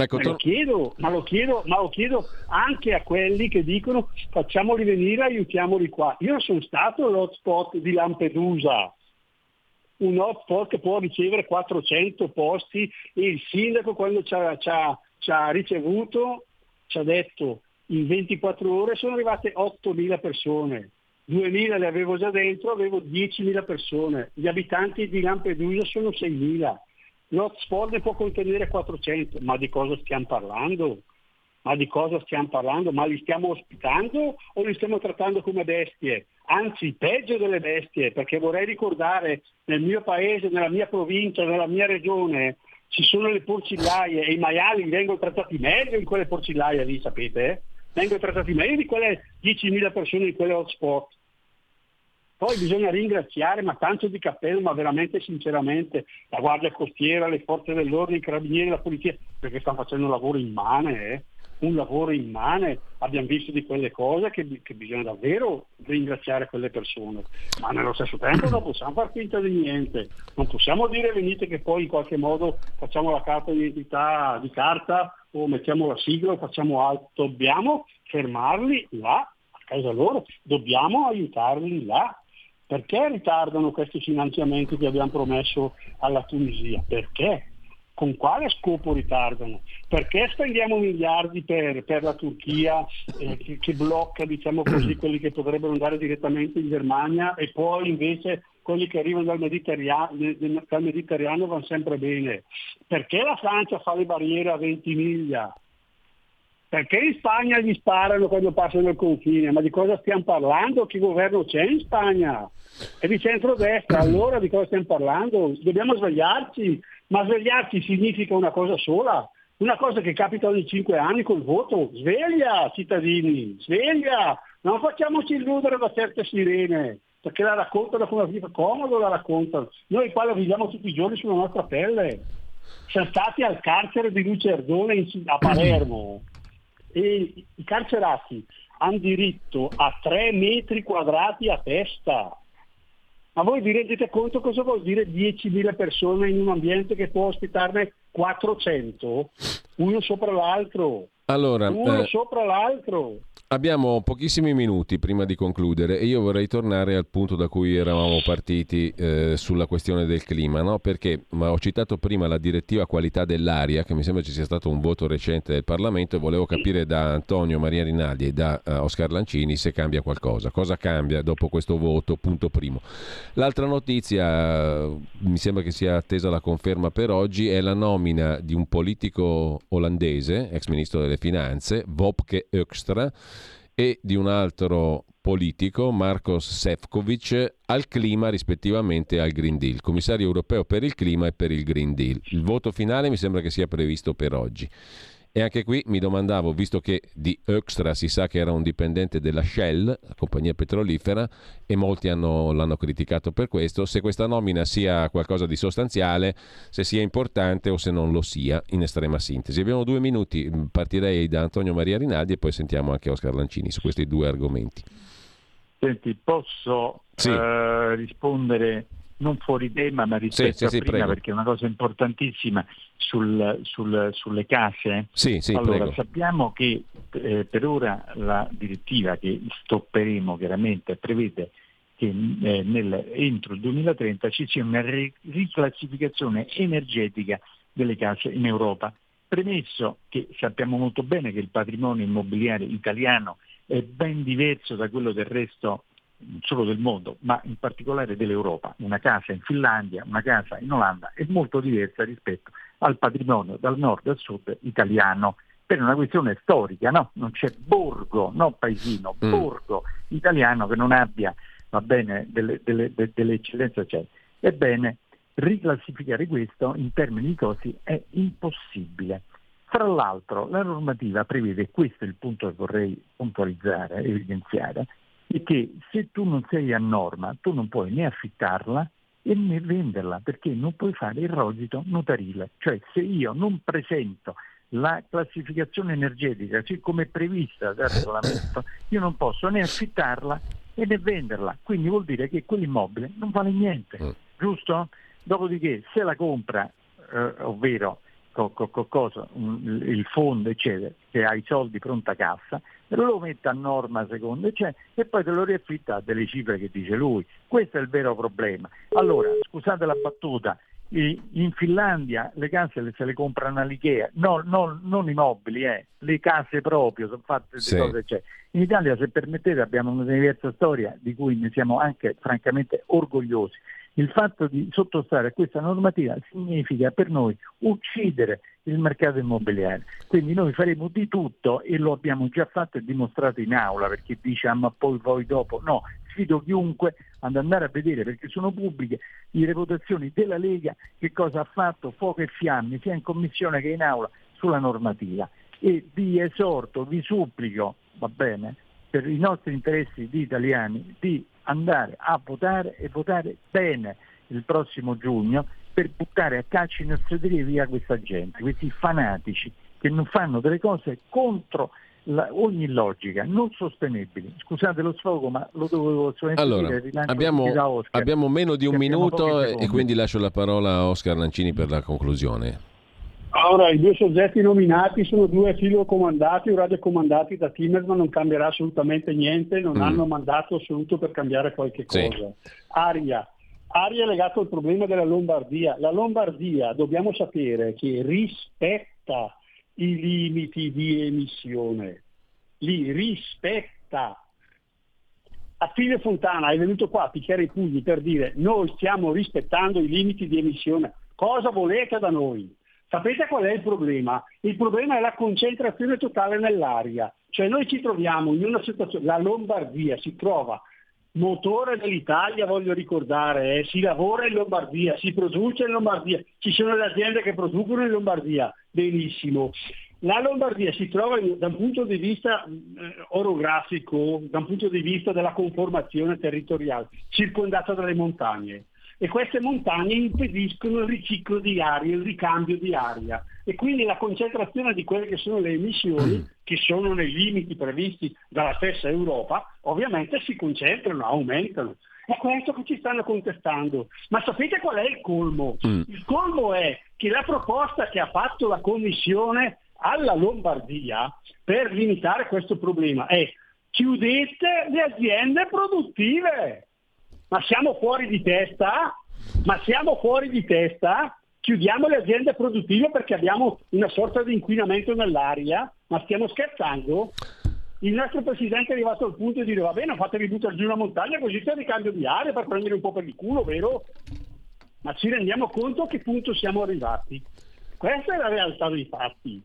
[0.00, 4.84] Ecco, lo chiedo, ma, lo chiedo, ma lo chiedo anche a quelli che dicono facciamoli
[4.84, 6.14] venire, aiutiamoli qua.
[6.20, 8.94] Io sono stato all'hotspot di Lampedusa,
[9.98, 15.30] un hotspot può ricevere 400 posti e il sindaco quando ci ha, ci ha, ci
[15.30, 16.44] ha ricevuto
[16.86, 20.90] ci ha detto in 24 ore sono arrivate 8.000 persone.
[21.30, 24.30] 2.000 le avevo già dentro, avevo 10.000 persone.
[24.34, 26.74] Gli abitanti di Lampedusa sono 6.000.
[27.28, 31.02] L'hotspot ne può contenere 400, ma di cosa stiamo parlando?
[31.68, 32.92] Ma di cosa stiamo parlando?
[32.92, 36.28] Ma li stiamo ospitando o li stiamo trattando come bestie?
[36.46, 41.84] Anzi, peggio delle bestie, perché vorrei ricordare nel mio paese, nella mia provincia, nella mia
[41.84, 42.56] regione,
[42.86, 47.64] ci sono le porcillaie e i maiali vengono trattati meglio in quelle porcillaie lì, sapete?
[47.92, 51.06] Vengono trattati meglio di quelle 10.000 persone in quelle hotspot.
[52.38, 57.74] Poi bisogna ringraziare, ma tanto di cappello, ma veramente sinceramente, la Guardia Costiera, le forze
[57.74, 61.22] dell'ordine, i carabinieri, la polizia, perché stanno facendo un lavoro immane, eh?
[61.60, 67.24] Un lavoro immane, abbiamo visto di quelle cose che, che, bisogna davvero ringraziare quelle persone,
[67.60, 71.60] ma nello stesso tempo non possiamo far finta di niente, non possiamo dire venite che
[71.60, 76.32] poi in qualche modo facciamo la carta di identità di carta o mettiamo la sigla
[76.32, 82.12] o facciamo altro, dobbiamo fermarli là a casa loro, dobbiamo aiutarli là.
[82.68, 86.84] Perché ritardano questi finanziamenti che abbiamo promesso alla Tunisia?
[86.86, 87.52] Perché?
[87.98, 89.62] Con quale scopo ritardano?
[89.88, 92.86] Perché spendiamo miliardi per, per la Turchia
[93.18, 97.88] eh, che, che, blocca diciamo così, quelli che potrebbero andare direttamente in Germania e poi
[97.88, 100.32] invece quelli che arrivano dal Mediterraneo,
[100.68, 102.44] dal Mediterraneo vanno sempre bene?
[102.86, 105.52] Perché la Francia fa le barriere a 20 miglia?
[106.68, 109.50] Perché in Spagna gli sparano quando passano il confine?
[109.50, 110.86] Ma di cosa stiamo parlando?
[110.86, 112.48] Che governo c'è in Spagna?
[113.00, 115.56] È di centrodestra, allora di cosa stiamo parlando?
[115.62, 119.28] Dobbiamo svegliarci, ma svegliarci significa una cosa sola,
[119.58, 121.90] una cosa che capita ogni cinque anni col voto.
[121.94, 124.40] Sveglia, cittadini, sveglia!
[124.60, 129.68] Non facciamoci illudere da certe sirene, perché la raccontano come vita comodo, la raccontano.
[129.88, 132.20] Noi qua la viviamo tutti i giorni sulla nostra pelle.
[132.88, 136.22] Siamo stati al carcere di Lucerdone a Palermo
[136.92, 138.44] e i carcerati
[138.78, 142.37] hanno diritto a 3 metri quadrati a testa.
[143.38, 147.26] Ma voi vi rendete conto cosa vuol dire 10.000 persone in un ambiente che può
[147.26, 149.30] ospitarne 400,
[149.76, 151.06] uno sopra l'altro?
[151.26, 153.18] Allora, uno eh, sopra l'altro.
[153.50, 158.20] Abbiamo pochissimi minuti prima di concludere e io vorrei tornare al punto da cui eravamo
[158.22, 160.78] partiti eh, sulla questione del clima, no?
[160.78, 164.80] perché ho citato prima la direttiva qualità dell'aria, che mi sembra ci sia stato un
[164.80, 169.10] voto recente del Parlamento e volevo capire da Antonio Maria Rinaldi e da uh, Oscar
[169.10, 170.50] Lancini se cambia qualcosa.
[170.50, 172.16] Cosa cambia dopo questo voto?
[172.16, 172.82] Punto primo.
[173.32, 174.86] L'altra notizia,
[175.20, 179.58] mi sembra che sia attesa la conferma per oggi, è la nomina di un politico
[179.68, 183.10] olandese, ex ministro delle Finanze, Wopke Ökstra,
[183.80, 190.64] e di un altro politico, Marcos Sefcovic, al clima rispettivamente al Green Deal, commissario europeo
[190.64, 192.20] per il clima e per il Green Deal.
[192.30, 194.68] Il voto finale mi sembra che sia previsto per oggi.
[195.30, 199.20] E anche qui mi domandavo, visto che di Extra si sa che era un dipendente
[199.20, 201.28] della Shell, la compagnia petrolifera,
[201.66, 206.34] e molti hanno, l'hanno criticato per questo, se questa nomina sia qualcosa di sostanziale,
[206.70, 209.60] se sia importante o se non lo sia, in estrema sintesi.
[209.60, 213.80] Abbiamo due minuti, partirei da Antonio Maria Rinaldi e poi sentiamo anche Oscar Lancini su
[213.80, 214.82] questi due argomenti.
[215.78, 217.30] Senti, posso sì.
[217.30, 218.86] uh, rispondere
[219.18, 222.64] non fuori tema ma rispetto sì, sì, a prima perché è una cosa importantissima
[222.96, 225.06] sul, sul, sulle case.
[225.12, 225.92] Sì, sì, allora prego.
[225.92, 231.50] sappiamo che eh, per ora la direttiva che stopperemo chiaramente prevede
[231.96, 237.40] che eh, nel, entro il 2030 ci sia una riclassificazione energetica
[237.72, 238.92] delle case in Europa.
[239.26, 245.12] Premesso che sappiamo molto bene che il patrimonio immobiliare italiano è ben diverso da quello
[245.12, 245.84] del resto
[246.18, 248.74] non solo del mondo, ma in particolare dell'Europa.
[248.78, 253.78] Una casa in Finlandia, una casa in Olanda è molto diversa rispetto al patrimonio dal
[253.78, 257.10] nord al sud italiano, per una questione storica, no?
[257.14, 259.30] Non c'è borgo, no paesino, mm.
[259.30, 261.34] borgo italiano che non abbia
[261.70, 264.04] va bene, delle, delle, delle eccellenze c'è.
[264.40, 264.96] Ebbene,
[265.34, 269.22] riclassificare questo in termini di costi è impossibile.
[269.68, 274.86] Tra l'altro la normativa prevede, questo è il punto che vorrei puntualizzare, evidenziare,
[275.28, 278.90] è che se tu non sei a norma tu non puoi né affittarla
[279.22, 284.34] e venderla perché non puoi fare il rosito notarile, cioè se io non presento
[284.72, 290.40] la classificazione energetica così come prevista dal regolamento, io non posso né affittarla
[290.74, 294.10] né venderla, quindi vuol dire che quell'immobile non vale niente, mm.
[294.38, 294.88] giusto?
[295.22, 296.70] Dopodiché se la compra,
[297.12, 298.00] eh, ovvero
[298.32, 302.60] co, co, co, cosa, il fondo eccetera, che ha i soldi pronta cassa,
[302.96, 306.70] lo mette a norma secondo eccetera, e poi te lo riaffitta a delle cifre che
[306.72, 307.24] dice lui.
[307.46, 308.68] Questo è il vero problema.
[308.94, 310.58] Allora, scusate la battuta,
[310.90, 316.18] in Finlandia le case se le comprano all'Ikea, no, no, non i mobili, eh, le
[316.18, 317.76] case proprio, sono fatte sì.
[317.76, 318.22] cose c'è.
[318.52, 323.56] In Italia, se permettete, abbiamo una diversa storia di cui ne siamo anche francamente orgogliosi.
[323.98, 329.86] Il fatto di sottostare a questa normativa significa per noi uccidere il mercato immobiliare.
[330.06, 334.16] Quindi noi faremo di tutto e lo abbiamo già fatto e dimostrato in aula perché
[334.20, 335.60] diciamo ma poi voi dopo.
[335.64, 339.00] No, sfido chiunque ad andare a vedere perché sono pubbliche
[339.32, 343.70] le reputazioni della Lega che cosa ha fatto fuoco e fiamme sia in commissione che
[343.70, 345.28] in aula sulla normativa
[345.58, 348.54] e vi esorto, vi supplico, va bene,
[348.88, 353.96] per i nostri interessi di italiani di andare a votare e votare bene
[354.28, 359.88] il prossimo giugno per buttare a calci in osseteria via questa gente, questi fanatici che
[359.88, 361.70] non fanno delle cose contro
[362.04, 364.34] la, ogni logica, non sostenibili.
[364.38, 367.04] Scusate lo sfogo, ma lo dovevo solamente allora, dire.
[367.06, 371.70] Abbiamo, abbiamo, meno di un minuto e quindi lascio la parola a Oscar Lancini per
[371.70, 372.76] la conclusione.
[373.46, 378.48] Ora, i due soggetti nominati sono due filocomandati o radiocomandati da Timmer, ma non cambierà
[378.48, 379.82] assolutamente niente, non mm.
[379.82, 382.32] hanno mandato assoluto per cambiare qualche cosa.
[382.40, 382.50] Sì.
[382.68, 383.26] Aria.
[383.68, 385.76] Aria è legato al problema della Lombardia.
[385.78, 389.36] La Lombardia dobbiamo sapere che rispetta
[389.74, 392.02] i limiti di emissione,
[392.58, 394.20] li rispetta.
[395.60, 399.80] A fine Fontana è venuto qua a picchiare i pugni per dire noi stiamo rispettando
[399.80, 400.94] i limiti di emissione.
[401.14, 402.56] Cosa volete da noi?
[402.88, 404.22] Sapete qual è il problema?
[404.40, 407.12] Il problema è la concentrazione totale nell'aria.
[407.28, 410.60] Cioè noi ci troviamo in una situazione, la Lombardia si trova
[411.12, 416.74] motore dell'Italia, voglio ricordare, eh, si lavora in Lombardia, si produce in Lombardia, ci sono
[416.74, 419.50] le aziende che producono in Lombardia, benissimo.
[420.02, 422.50] La Lombardia si trova da un punto di vista eh,
[423.10, 428.64] orografico, da un punto di vista della conformazione territoriale, circondata dalle montagne
[428.98, 433.96] e queste montagne impediscono il riciclo di aria, il ricambio di aria e quindi la
[433.96, 436.22] concentrazione di quelle che sono le emissioni, mm.
[436.42, 441.76] che sono nei limiti previsti dalla stessa Europa, ovviamente si concentrano, aumentano.
[442.04, 443.88] È questo che ci stanno contestando.
[444.08, 445.56] Ma sapete qual è il colmo?
[445.66, 445.82] Mm.
[445.86, 451.10] Il colmo è che la proposta che ha fatto la Commissione alla Lombardia
[451.44, 453.30] per limitare questo problema è
[453.70, 456.67] chiudete le aziende produttive.
[457.28, 458.96] Ma siamo fuori di testa?
[459.44, 461.18] Ma siamo fuori di testa?
[461.40, 465.70] Chiudiamo le aziende produttive perché abbiamo una sorta di inquinamento nell'aria?
[465.88, 467.12] Ma stiamo scherzando?
[467.80, 470.74] Il nostro presidente è arrivato al punto di dire va bene, fatevi buttare giù una
[470.74, 473.84] montagna così c'è ricambio di aria per prendere un po' per il culo, vero?
[474.82, 477.22] Ma ci rendiamo conto a che punto siamo arrivati?
[477.76, 479.40] Questa è la realtà dei fatti.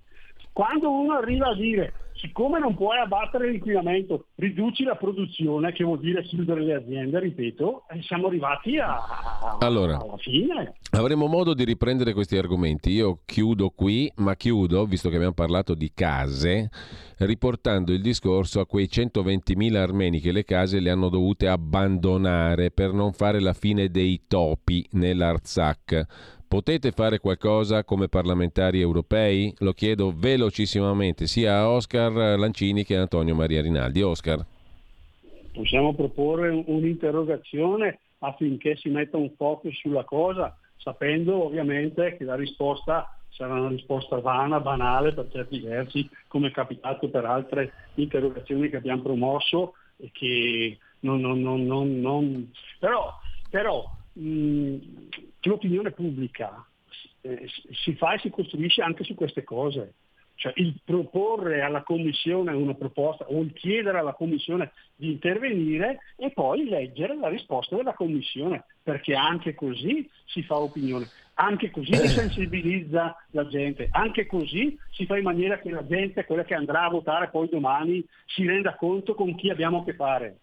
[0.51, 1.93] Quando uno arriva a dire
[2.23, 7.83] siccome non puoi abbattere l'inquinamento, riduci la produzione, che vuol dire chiudere le aziende, ripeto,
[7.89, 10.75] e siamo arrivati a, allora, alla fine.
[10.91, 12.91] Avremo modo di riprendere questi argomenti.
[12.91, 16.69] Io chiudo qui, ma chiudo, visto che abbiamo parlato di case,
[17.17, 22.93] riportando il discorso a quei 120.000 armeni che le case le hanno dovute abbandonare per
[22.93, 29.51] non fare la fine dei topi nell'Arzak Potete fare qualcosa come parlamentari europei?
[29.61, 34.03] Lo chiedo velocissimamente sia a Oscar Lancini che a Antonio Maria Rinaldi.
[34.03, 34.45] Oscar.
[35.51, 43.17] Possiamo proporre un'interrogazione affinché si metta un focus sulla cosa, sapendo ovviamente che la risposta
[43.29, 48.77] sarà una risposta vana, banale per certi versi, come è capitato per altre interrogazioni che
[48.77, 53.11] abbiamo promosso e che non, non, non, non però,
[53.49, 54.77] però mh,
[55.49, 56.65] l'opinione pubblica
[57.21, 59.93] eh, si fa e si costruisce anche su queste cose.
[60.35, 66.31] Cioè il proporre alla Commissione una proposta o il chiedere alla Commissione di intervenire e
[66.31, 72.07] poi leggere la risposta della Commissione, perché anche così si fa opinione, anche così si
[72.07, 76.85] sensibilizza la gente, anche così si fa in maniera che la gente, quella che andrà
[76.85, 80.39] a votare poi domani, si renda conto con chi abbiamo a che fare.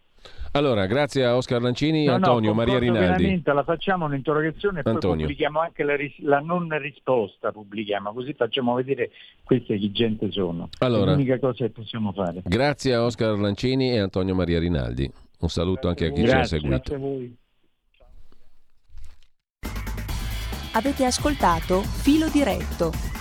[0.52, 3.40] Allora, grazie a Oscar Lancini, no, Antonio, no, Maria Rinaldi.
[3.44, 8.74] La facciamo un'interrogazione e poi pubblichiamo anche la, ris- la, non risposta, pubblichiamo, così facciamo
[8.74, 9.10] vedere
[9.44, 10.68] queste chi gente sono.
[10.78, 12.42] Allora, È l'unica cosa che possiamo fare.
[12.44, 15.10] Grazie a Oscar Lancini e Antonio Maria Rinaldi.
[15.40, 16.76] Un saluto grazie anche a chi grazie, ci ha seguito.
[16.76, 17.36] Grazie a voi.
[20.72, 23.19] Avete ascoltato Filo Diretto